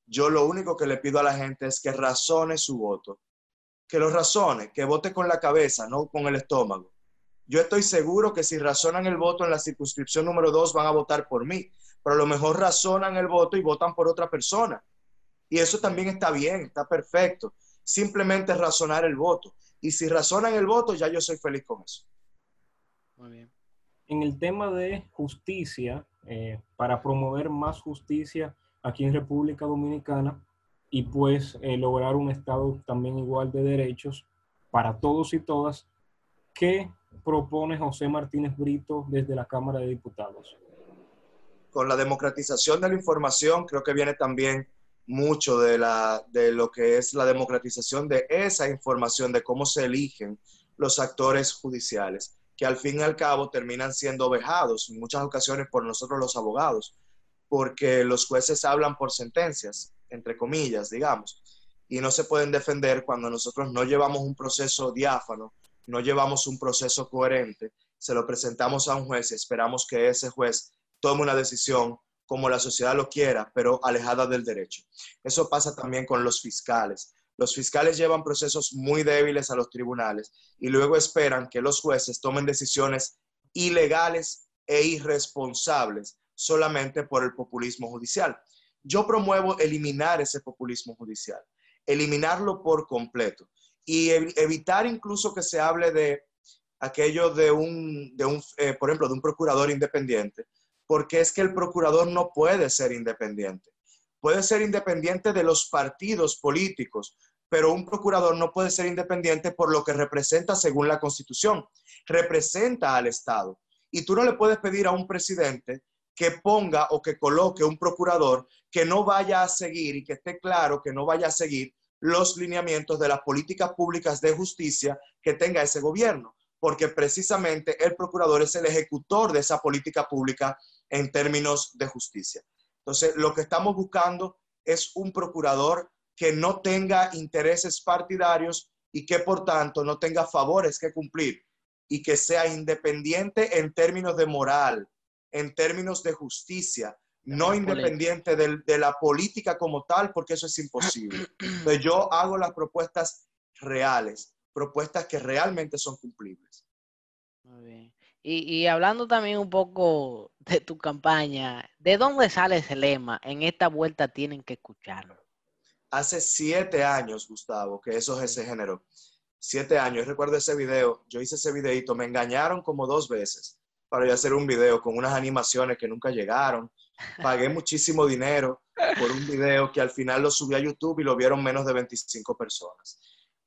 Yo 0.06 0.30
lo 0.30 0.46
único 0.46 0.76
que 0.76 0.86
le 0.86 0.98
pido 0.98 1.18
a 1.18 1.24
la 1.24 1.34
gente 1.34 1.66
es 1.66 1.80
que 1.80 1.90
razone 1.90 2.56
su 2.56 2.78
voto 2.78 3.20
que 3.92 3.98
lo 3.98 4.08
razone, 4.08 4.72
que 4.72 4.84
vote 4.84 5.12
con 5.12 5.28
la 5.28 5.38
cabeza, 5.38 5.86
no 5.86 6.06
con 6.06 6.26
el 6.26 6.36
estómago. 6.36 6.94
Yo 7.46 7.60
estoy 7.60 7.82
seguro 7.82 8.32
que 8.32 8.42
si 8.42 8.56
razonan 8.56 9.06
el 9.06 9.18
voto 9.18 9.44
en 9.44 9.50
la 9.50 9.58
circunscripción 9.58 10.24
número 10.24 10.50
dos 10.50 10.72
van 10.72 10.86
a 10.86 10.92
votar 10.92 11.28
por 11.28 11.44
mí, 11.44 11.70
pero 12.02 12.14
a 12.14 12.18
lo 12.18 12.24
mejor 12.24 12.58
razonan 12.58 13.18
el 13.18 13.28
voto 13.28 13.58
y 13.58 13.60
votan 13.60 13.94
por 13.94 14.08
otra 14.08 14.30
persona. 14.30 14.82
Y 15.50 15.58
eso 15.58 15.78
también 15.78 16.08
está 16.08 16.30
bien, 16.30 16.62
está 16.62 16.88
perfecto. 16.88 17.52
Simplemente 17.84 18.54
razonar 18.54 19.04
el 19.04 19.14
voto. 19.14 19.56
Y 19.82 19.90
si 19.90 20.08
razonan 20.08 20.54
el 20.54 20.66
voto, 20.66 20.94
ya 20.94 21.08
yo 21.08 21.20
soy 21.20 21.36
feliz 21.36 21.64
con 21.66 21.82
eso. 21.82 22.06
Muy 23.16 23.30
bien. 23.30 23.52
En 24.06 24.22
el 24.22 24.38
tema 24.38 24.70
de 24.70 25.06
justicia, 25.10 26.06
eh, 26.26 26.60
para 26.76 27.02
promover 27.02 27.50
más 27.50 27.80
justicia 27.80 28.56
aquí 28.82 29.04
en 29.04 29.12
República 29.12 29.66
Dominicana, 29.66 30.42
y 30.94 31.02
pues 31.04 31.58
eh, 31.62 31.78
lograr 31.78 32.14
un 32.16 32.30
Estado 32.30 32.78
también 32.86 33.18
igual 33.18 33.50
de 33.50 33.62
derechos 33.62 34.26
para 34.70 35.00
todos 35.00 35.32
y 35.32 35.40
todas. 35.40 35.88
¿Qué 36.52 36.90
propone 37.24 37.78
José 37.78 38.08
Martínez 38.08 38.54
Brito 38.56 39.06
desde 39.08 39.34
la 39.34 39.46
Cámara 39.46 39.80
de 39.80 39.86
Diputados? 39.86 40.58
Con 41.70 41.88
la 41.88 41.96
democratización 41.96 42.80
de 42.80 42.90
la 42.90 42.94
información 42.94 43.64
creo 43.64 43.82
que 43.82 43.94
viene 43.94 44.12
también 44.12 44.68
mucho 45.06 45.58
de, 45.58 45.78
la, 45.78 46.24
de 46.28 46.52
lo 46.52 46.70
que 46.70 46.96
es 46.96 47.14
la 47.14 47.24
democratización 47.24 48.08
de 48.08 48.26
esa 48.28 48.68
información, 48.68 49.32
de 49.32 49.42
cómo 49.42 49.66
se 49.66 49.84
eligen 49.84 50.38
los 50.76 50.98
actores 50.98 51.52
judiciales, 51.52 52.36
que 52.56 52.66
al 52.66 52.76
fin 52.76 53.00
y 53.00 53.02
al 53.02 53.16
cabo 53.16 53.50
terminan 53.50 53.92
siendo 53.92 54.30
vejados 54.30 54.88
en 54.90 55.00
muchas 55.00 55.22
ocasiones 55.22 55.66
por 55.70 55.84
nosotros 55.84 56.18
los 56.18 56.36
abogados, 56.36 56.94
porque 57.48 58.04
los 58.04 58.26
jueces 58.26 58.64
hablan 58.64 58.96
por 58.96 59.12
sentencias 59.12 59.92
entre 60.12 60.36
comillas, 60.36 60.90
digamos, 60.90 61.42
y 61.88 62.00
no 62.00 62.10
se 62.10 62.24
pueden 62.24 62.52
defender 62.52 63.04
cuando 63.04 63.30
nosotros 63.30 63.72
no 63.72 63.84
llevamos 63.84 64.20
un 64.20 64.34
proceso 64.34 64.92
diáfano, 64.92 65.54
no 65.86 66.00
llevamos 66.00 66.46
un 66.46 66.58
proceso 66.58 67.08
coherente, 67.08 67.72
se 67.98 68.14
lo 68.14 68.26
presentamos 68.26 68.88
a 68.88 68.96
un 68.96 69.06
juez 69.06 69.30
y 69.32 69.34
esperamos 69.34 69.86
que 69.86 70.08
ese 70.08 70.30
juez 70.30 70.72
tome 71.00 71.22
una 71.22 71.34
decisión 71.34 71.98
como 72.32 72.48
la 72.48 72.58
sociedad 72.58 72.96
lo 72.96 73.10
quiera, 73.10 73.52
pero 73.54 73.78
alejada 73.84 74.26
del 74.26 74.42
derecho. 74.42 74.80
Eso 75.22 75.50
pasa 75.50 75.76
también 75.76 76.06
con 76.06 76.24
los 76.24 76.40
fiscales. 76.40 77.12
Los 77.36 77.54
fiscales 77.54 77.98
llevan 77.98 78.24
procesos 78.24 78.72
muy 78.72 79.02
débiles 79.02 79.50
a 79.50 79.54
los 79.54 79.68
tribunales 79.68 80.32
y 80.58 80.68
luego 80.68 80.96
esperan 80.96 81.50
que 81.50 81.60
los 81.60 81.82
jueces 81.82 82.22
tomen 82.22 82.46
decisiones 82.46 83.20
ilegales 83.52 84.48
e 84.66 84.80
irresponsables 84.80 86.16
solamente 86.34 87.02
por 87.02 87.22
el 87.22 87.34
populismo 87.34 87.90
judicial. 87.90 88.34
Yo 88.82 89.06
promuevo 89.06 89.58
eliminar 89.58 90.22
ese 90.22 90.40
populismo 90.40 90.96
judicial, 90.96 91.42
eliminarlo 91.84 92.62
por 92.62 92.86
completo 92.86 93.46
y 93.84 94.08
evitar 94.08 94.86
incluso 94.86 95.34
que 95.34 95.42
se 95.42 95.60
hable 95.60 95.92
de 95.92 96.22
aquello 96.80 97.28
de 97.28 97.50
un, 97.50 98.16
de 98.16 98.24
un 98.24 98.42
eh, 98.56 98.72
por 98.72 98.88
ejemplo, 98.88 99.08
de 99.08 99.12
un 99.12 99.20
procurador 99.20 99.70
independiente, 99.70 100.46
porque 100.92 101.22
es 101.22 101.32
que 101.32 101.40
el 101.40 101.54
procurador 101.54 102.06
no 102.06 102.32
puede 102.34 102.68
ser 102.68 102.92
independiente. 102.92 103.70
Puede 104.20 104.42
ser 104.42 104.60
independiente 104.60 105.32
de 105.32 105.42
los 105.42 105.70
partidos 105.70 106.36
políticos, 106.36 107.16
pero 107.48 107.72
un 107.72 107.86
procurador 107.86 108.36
no 108.36 108.52
puede 108.52 108.70
ser 108.70 108.84
independiente 108.84 109.52
por 109.52 109.72
lo 109.72 109.82
que 109.84 109.94
representa 109.94 110.54
según 110.54 110.88
la 110.88 111.00
Constitución. 111.00 111.64
Representa 112.04 112.94
al 112.94 113.06
Estado. 113.06 113.58
Y 113.90 114.04
tú 114.04 114.14
no 114.14 114.22
le 114.22 114.34
puedes 114.34 114.58
pedir 114.58 114.86
a 114.86 114.90
un 114.90 115.06
presidente 115.06 115.80
que 116.14 116.32
ponga 116.42 116.88
o 116.90 117.00
que 117.00 117.16
coloque 117.16 117.64
un 117.64 117.78
procurador 117.78 118.46
que 118.70 118.84
no 118.84 119.02
vaya 119.02 119.44
a 119.44 119.48
seguir 119.48 119.96
y 119.96 120.04
que 120.04 120.12
esté 120.12 120.38
claro 120.40 120.82
que 120.84 120.92
no 120.92 121.06
vaya 121.06 121.28
a 121.28 121.30
seguir 121.30 121.74
los 122.00 122.36
lineamientos 122.36 122.98
de 122.98 123.08
las 123.08 123.22
políticas 123.22 123.72
públicas 123.74 124.20
de 124.20 124.32
justicia 124.32 125.00
que 125.22 125.32
tenga 125.32 125.62
ese 125.62 125.80
gobierno, 125.80 126.36
porque 126.60 126.88
precisamente 126.88 127.82
el 127.82 127.96
procurador 127.96 128.42
es 128.42 128.54
el 128.56 128.66
ejecutor 128.66 129.32
de 129.32 129.40
esa 129.40 129.56
política 129.58 130.06
pública 130.06 130.58
en 130.92 131.10
términos 131.10 131.70
de 131.74 131.86
justicia. 131.86 132.42
Entonces, 132.80 133.16
lo 133.16 133.34
que 133.34 133.40
estamos 133.40 133.74
buscando 133.74 134.38
es 134.64 134.92
un 134.94 135.10
procurador 135.10 135.90
que 136.14 136.32
no 136.32 136.60
tenga 136.60 137.10
intereses 137.14 137.80
partidarios 137.80 138.70
y 138.92 139.06
que 139.06 139.20
por 139.20 139.44
tanto 139.44 139.82
no 139.82 139.98
tenga 139.98 140.26
favores 140.26 140.78
que 140.78 140.92
cumplir 140.92 141.42
y 141.88 142.02
que 142.02 142.16
sea 142.16 142.46
independiente 142.46 143.58
en 143.58 143.72
términos 143.72 144.16
de 144.16 144.26
moral, 144.26 144.86
en 145.32 145.54
términos 145.54 146.02
de 146.02 146.12
justicia, 146.12 146.96
no 147.24 147.54
independiente 147.54 148.36
de, 148.36 148.78
la 148.78 148.92
política 149.00 149.56
como 149.56 149.84
tal, 149.84 150.12
porque 150.12 150.34
eso 150.34 150.46
es 150.46 150.58
imposible. 150.58 151.26
Entonces 151.38 151.82
yo 151.82 152.12
hago 152.12 152.36
las 152.36 152.52
propuestas 152.52 153.28
reales, 153.60 154.34
propuestas 154.52 155.06
que 155.06 155.18
realmente 155.18 155.78
son 155.78 155.96
cumplibles. 155.96 156.66
Muy 157.44 157.64
bien. 157.64 157.94
Y, 158.24 158.66
hablando 158.66 159.08
también 159.08 159.38
un 159.38 159.50
poco 159.50 160.31
de 160.46 160.60
tu 160.60 160.76
campaña, 160.76 161.68
¿de 161.78 161.96
dónde 161.96 162.28
sale 162.28 162.58
ese 162.58 162.76
lema? 162.76 163.20
En 163.22 163.42
esta 163.42 163.68
vuelta 163.68 164.08
tienen 164.08 164.42
que 164.42 164.54
escucharlo. 164.54 165.16
Hace 165.90 166.20
siete 166.20 166.84
años, 166.84 167.28
Gustavo, 167.28 167.80
que 167.80 167.90
eso 167.96 168.26
se 168.26 168.44
generó. 168.44 168.84
Siete 169.38 169.78
años. 169.78 170.06
recuerdo 170.06 170.36
ese 170.36 170.54
video. 170.56 171.04
Yo 171.08 171.20
hice 171.20 171.34
ese 171.34 171.52
videito. 171.52 171.94
Me 171.94 172.04
engañaron 172.04 172.62
como 172.62 172.86
dos 172.86 173.08
veces 173.08 173.58
para 173.88 174.12
hacer 174.12 174.32
un 174.32 174.46
video 174.46 174.80
con 174.80 174.96
unas 174.96 175.12
animaciones 175.12 175.76
que 175.76 175.88
nunca 175.88 176.10
llegaron. 176.10 176.70
Pagué 177.20 177.48
muchísimo 177.48 178.06
dinero 178.06 178.62
por 178.98 179.10
un 179.10 179.26
video 179.26 179.70
que 179.70 179.80
al 179.80 179.90
final 179.90 180.22
lo 180.22 180.30
subí 180.30 180.54
a 180.54 180.60
YouTube 180.60 181.00
y 181.00 181.04
lo 181.04 181.16
vieron 181.16 181.42
menos 181.42 181.66
de 181.66 181.72
25 181.74 182.36
personas. 182.36 183.00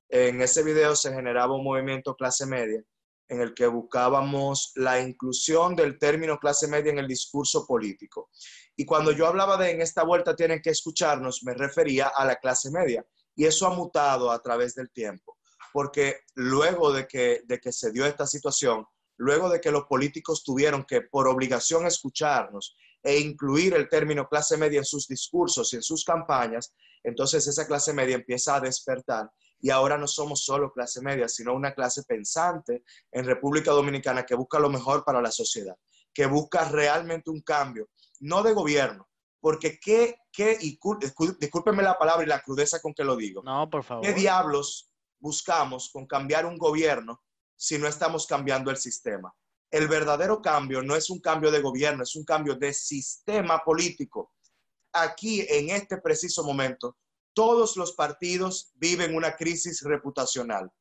En 0.10 0.41
ese 0.41 0.62
video 0.63 0.95
se 0.95 1.12
generaba 1.12 1.55
un 1.55 1.63
movimiento 1.63 2.15
clase 2.15 2.45
media 2.45 2.84
en 3.28 3.42
el 3.42 3.54
que 3.54 3.68
buscábamos 3.68 4.72
la 4.76 5.00
inclusión 5.00 5.76
del 5.76 5.98
término 5.98 6.38
clase 6.38 6.68
media 6.68 6.92
en 6.92 7.00
el 7.00 7.08
discurso 7.08 7.66
político. 7.66 8.30
Y 8.76 8.86
cuando 8.86 9.12
yo 9.12 9.28
hablaba 9.28 9.58
de 9.58 9.72
en 9.72 9.82
esta 9.82 10.04
vuelta 10.04 10.36
tienen 10.36 10.62
que 10.62 10.70
escucharnos, 10.70 11.44
me 11.44 11.54
refería 11.54 12.08
a 12.08 12.26
la 12.26 12.36
clase 12.36 12.70
media. 12.72 13.06
Y 13.36 13.46
eso 13.46 13.68
ha 13.68 13.76
mutado 13.76 14.32
a 14.32 14.42
través 14.42 14.76
del 14.76 14.92
tiempo, 14.92 15.38
porque 15.74 16.20
luego 16.36 16.94
de 16.94 17.08
que, 17.08 17.42
de 17.46 17.60
que 17.60 17.72
se 17.72 17.92
dio 17.92 18.06
esta 18.06 18.26
situación, 18.26 18.86
luego 19.18 19.50
de 19.50 19.60
que 19.60 19.72
los 19.72 19.86
políticos 19.86 20.44
tuvieron 20.44 20.86
que 20.86 21.02
por 21.02 21.28
obligación 21.28 21.86
escucharnos 21.86 22.76
e 23.04 23.20
incluir 23.20 23.74
el 23.74 23.90
término 23.90 24.28
clase 24.28 24.58
media 24.58 24.80
en 24.80 24.86
sus 24.86 25.08
discursos 25.08 25.72
y 25.74 25.78
en 25.78 25.84
sus 25.84 26.04
campañas, 26.04 26.74
entonces 27.04 27.46
esa 27.48 27.68
clase 27.68 27.94
media 27.94 28.16
empieza 28.16 28.56
a 28.56 28.62
despertar 28.62 29.30
y 29.65 29.71
ahora 29.71 29.97
no 29.97 30.08
somos 30.08 30.45
solo 30.45 30.71
clase 30.71 31.01
media, 31.01 31.28
sino 31.28 31.56
una 31.56 31.73
clase 31.73 32.04
pensante 32.04 32.84
en 33.12 33.25
República 33.25 33.71
Dominicana 33.71 34.23
que 34.23 34.36
busca 34.36 34.60
lo 34.60 34.69
mejor 34.69 35.04
para 35.04 35.23
la 35.23 35.32
sociedad, 35.32 35.75
que 36.13 36.28
busca 36.28 36.69
realmente 36.69 37.32
un 37.32 37.41
cambio, 37.41 37.89
no 38.19 38.43
de 38.43 38.54
gobierno, 38.54 39.10
porque 39.39 39.80
qué, 39.80 40.17
qué, 40.32 40.56
y 40.62 40.78
discúlpenme 41.39 41.82
la 41.82 41.97
palabra 41.97 42.23
y 42.23 42.28
la 42.28 42.41
crudeza 42.41 42.80
con 42.80 42.93
que 42.93 43.04
lo 43.04 43.15
digo. 43.15 43.41
No, 43.41 43.67
por 43.67 43.84
favor. 43.84 44.06
¿Qué 44.06 44.13
diablos 44.13 44.91
buscamos 45.19 45.89
con 45.91 46.06
cambiar 46.06 46.45
un 46.45 46.60
gobierno 46.60 47.23
si 47.56 47.80
no 47.80 47.88
estamos 47.88 48.28
cambiando 48.28 48.69
el 48.69 48.78
sistema? 48.78 49.34
El 49.71 49.88
verdadero 49.88 50.43
cambio 50.43 50.84
no 50.84 50.95
es 50.95 51.10
un 51.10 51.19
cambio 51.19 51.49
de 51.49 51.62
gobierno, 51.62 52.04
es 52.04 52.15
un 52.15 52.23
cambio 52.23 52.54
de 52.54 52.71
sistema 52.71 53.63
político. 53.63 54.32
Aquí, 54.93 55.43
en 55.49 55.71
este 55.71 55.97
preciso 55.97 56.43
momento, 56.43 56.97
todos 57.36 57.76
los 57.76 57.91
partidos 57.91 58.71
viven 58.76 59.13
una 59.13 59.36
crisis 59.36 59.82
reputacional. 59.84 60.71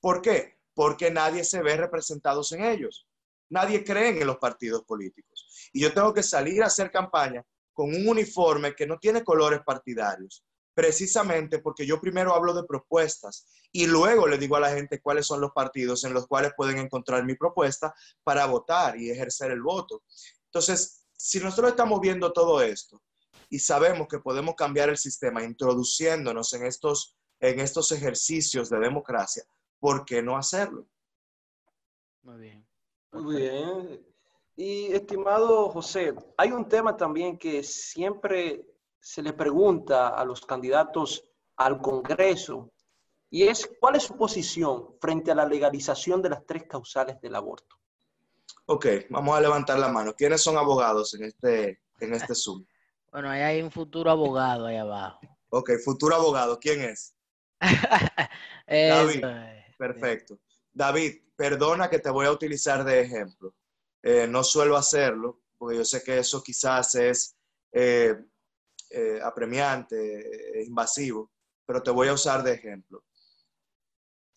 ¿Por 0.00 0.22
qué? 0.22 0.56
Porque 0.72 1.10
nadie 1.10 1.42
se 1.44 1.60
ve 1.62 1.76
representados 1.76 2.52
en 2.52 2.64
ellos. 2.64 3.06
Nadie 3.50 3.84
cree 3.84 4.20
en 4.20 4.26
los 4.26 4.38
partidos 4.38 4.84
políticos. 4.84 5.70
Y 5.72 5.80
yo 5.80 5.92
tengo 5.92 6.14
que 6.14 6.22
salir 6.22 6.62
a 6.62 6.66
hacer 6.66 6.90
campaña 6.90 7.44
con 7.72 7.94
un 7.94 8.08
uniforme 8.08 8.74
que 8.74 8.86
no 8.86 8.98
tiene 8.98 9.24
colores 9.24 9.60
partidarios, 9.66 10.44
precisamente 10.74 11.58
porque 11.58 11.84
yo 11.84 12.00
primero 12.00 12.34
hablo 12.34 12.54
de 12.54 12.64
propuestas 12.64 13.46
y 13.72 13.86
luego 13.86 14.26
le 14.26 14.38
digo 14.38 14.56
a 14.56 14.60
la 14.60 14.70
gente 14.70 15.00
cuáles 15.02 15.26
son 15.26 15.40
los 15.40 15.50
partidos 15.50 16.04
en 16.04 16.14
los 16.14 16.26
cuales 16.26 16.52
pueden 16.56 16.78
encontrar 16.78 17.24
mi 17.24 17.34
propuesta 17.34 17.94
para 18.22 18.46
votar 18.46 18.98
y 18.98 19.10
ejercer 19.10 19.50
el 19.50 19.60
voto. 19.60 20.04
Entonces, 20.46 21.04
si 21.12 21.40
nosotros 21.40 21.70
estamos 21.70 22.00
viendo 22.00 22.32
todo 22.32 22.62
esto 22.62 23.02
y 23.48 23.58
sabemos 23.58 24.08
que 24.08 24.18
podemos 24.18 24.54
cambiar 24.54 24.88
el 24.88 24.96
sistema 24.96 25.42
introduciéndonos 25.42 26.52
en 26.54 26.66
estos, 26.66 27.16
en 27.40 27.60
estos 27.60 27.92
ejercicios 27.92 28.70
de 28.70 28.78
democracia, 28.78 29.44
¿por 29.78 30.04
qué 30.04 30.22
no 30.22 30.36
hacerlo? 30.36 30.86
Muy 32.22 32.38
bien. 32.38 32.66
Muy 33.12 33.36
bien. 33.36 34.06
Y 34.56 34.92
estimado 34.92 35.68
José, 35.70 36.14
hay 36.36 36.50
un 36.50 36.68
tema 36.68 36.96
también 36.96 37.38
que 37.38 37.62
siempre 37.62 38.66
se 38.98 39.22
le 39.22 39.32
pregunta 39.32 40.08
a 40.08 40.24
los 40.24 40.44
candidatos 40.44 41.24
al 41.56 41.80
Congreso 41.80 42.72
y 43.30 43.44
es 43.44 43.70
cuál 43.80 43.96
es 43.96 44.04
su 44.04 44.16
posición 44.16 44.96
frente 45.00 45.30
a 45.30 45.34
la 45.34 45.46
legalización 45.46 46.22
de 46.22 46.30
las 46.30 46.46
tres 46.46 46.64
causales 46.64 47.20
del 47.20 47.34
aborto. 47.34 47.76
Ok, 48.66 48.86
vamos 49.10 49.36
a 49.36 49.40
levantar 49.40 49.78
la 49.78 49.88
mano. 49.88 50.14
¿Quiénes 50.14 50.42
son 50.42 50.56
abogados 50.56 51.14
en 51.14 51.24
este, 51.24 51.82
en 52.00 52.14
este 52.14 52.34
Zoom? 52.34 52.64
Bueno, 53.16 53.30
ahí 53.30 53.40
hay 53.40 53.62
un 53.62 53.70
futuro 53.70 54.10
abogado 54.10 54.66
ahí 54.66 54.76
abajo. 54.76 55.20
Ok, 55.48 55.70
futuro 55.82 56.14
abogado, 56.14 56.60
¿quién 56.60 56.82
es? 56.82 57.16
David. 58.68 59.24
Perfecto. 59.78 60.38
David, 60.70 61.22
perdona 61.34 61.88
que 61.88 61.98
te 61.98 62.10
voy 62.10 62.26
a 62.26 62.30
utilizar 62.30 62.84
de 62.84 63.00
ejemplo. 63.00 63.54
Eh, 64.02 64.26
no 64.26 64.44
suelo 64.44 64.76
hacerlo, 64.76 65.40
porque 65.56 65.78
yo 65.78 65.84
sé 65.86 66.02
que 66.02 66.18
eso 66.18 66.42
quizás 66.42 66.94
es 66.94 67.34
eh, 67.72 68.16
eh, 68.90 69.18
apremiante, 69.24 70.62
invasivo, 70.66 71.32
pero 71.64 71.82
te 71.82 71.90
voy 71.90 72.08
a 72.08 72.12
usar 72.12 72.42
de 72.42 72.52
ejemplo. 72.52 73.02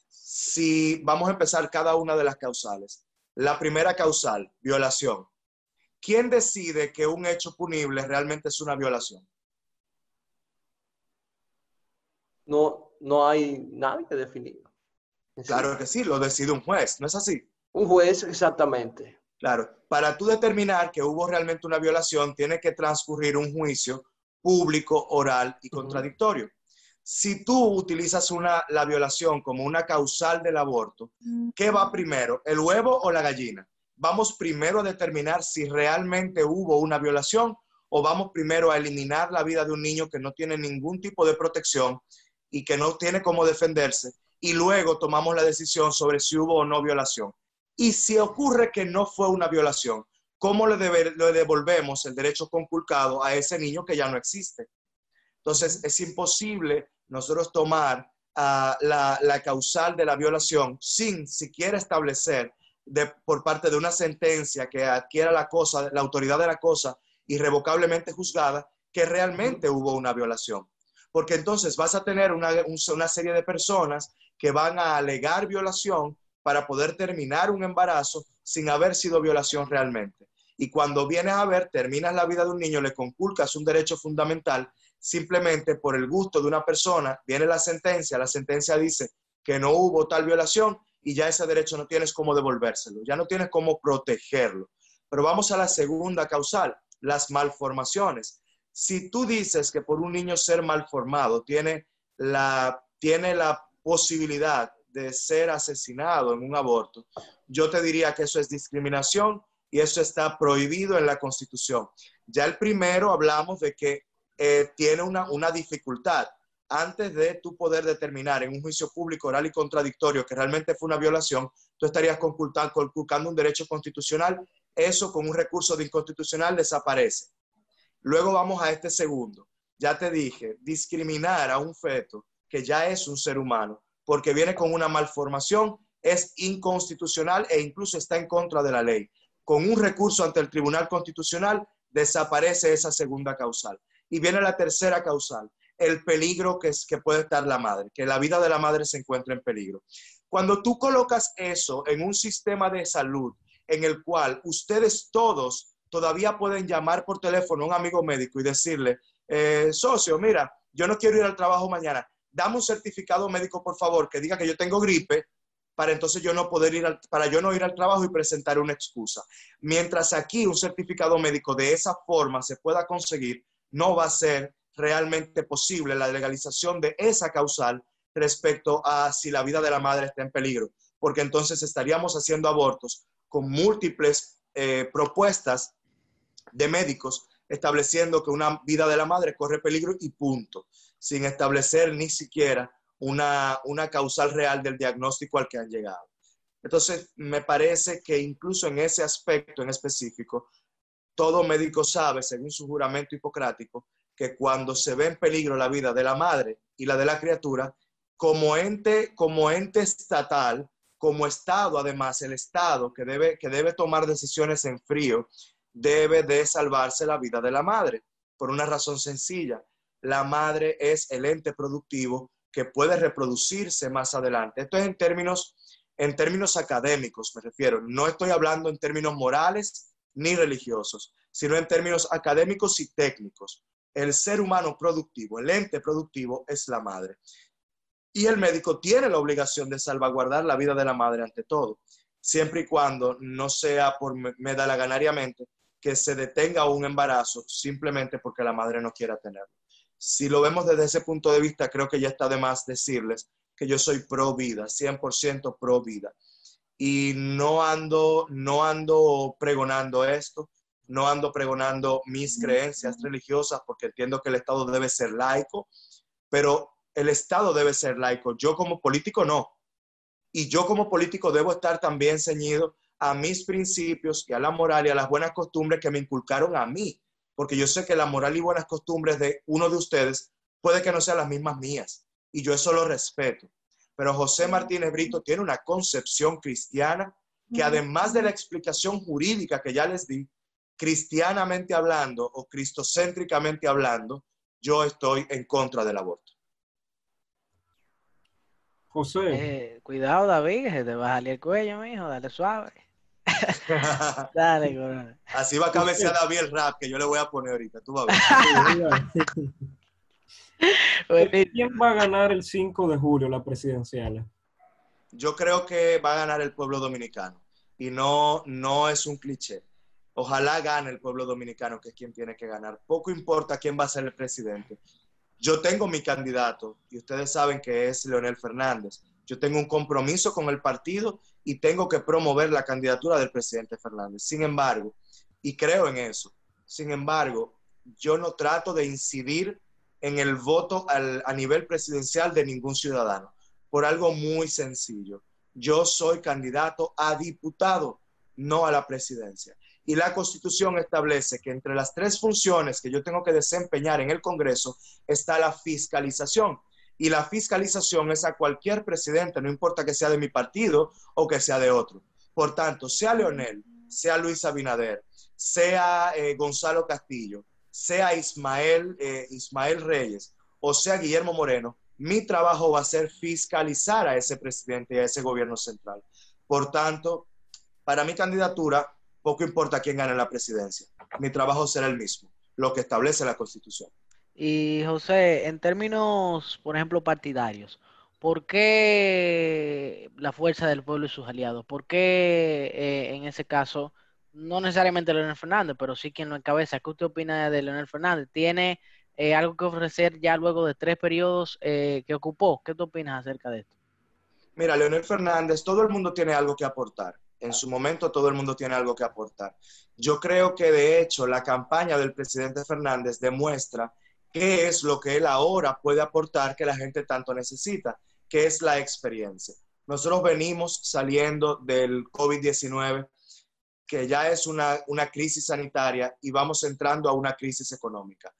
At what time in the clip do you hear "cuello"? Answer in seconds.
301.39-301.79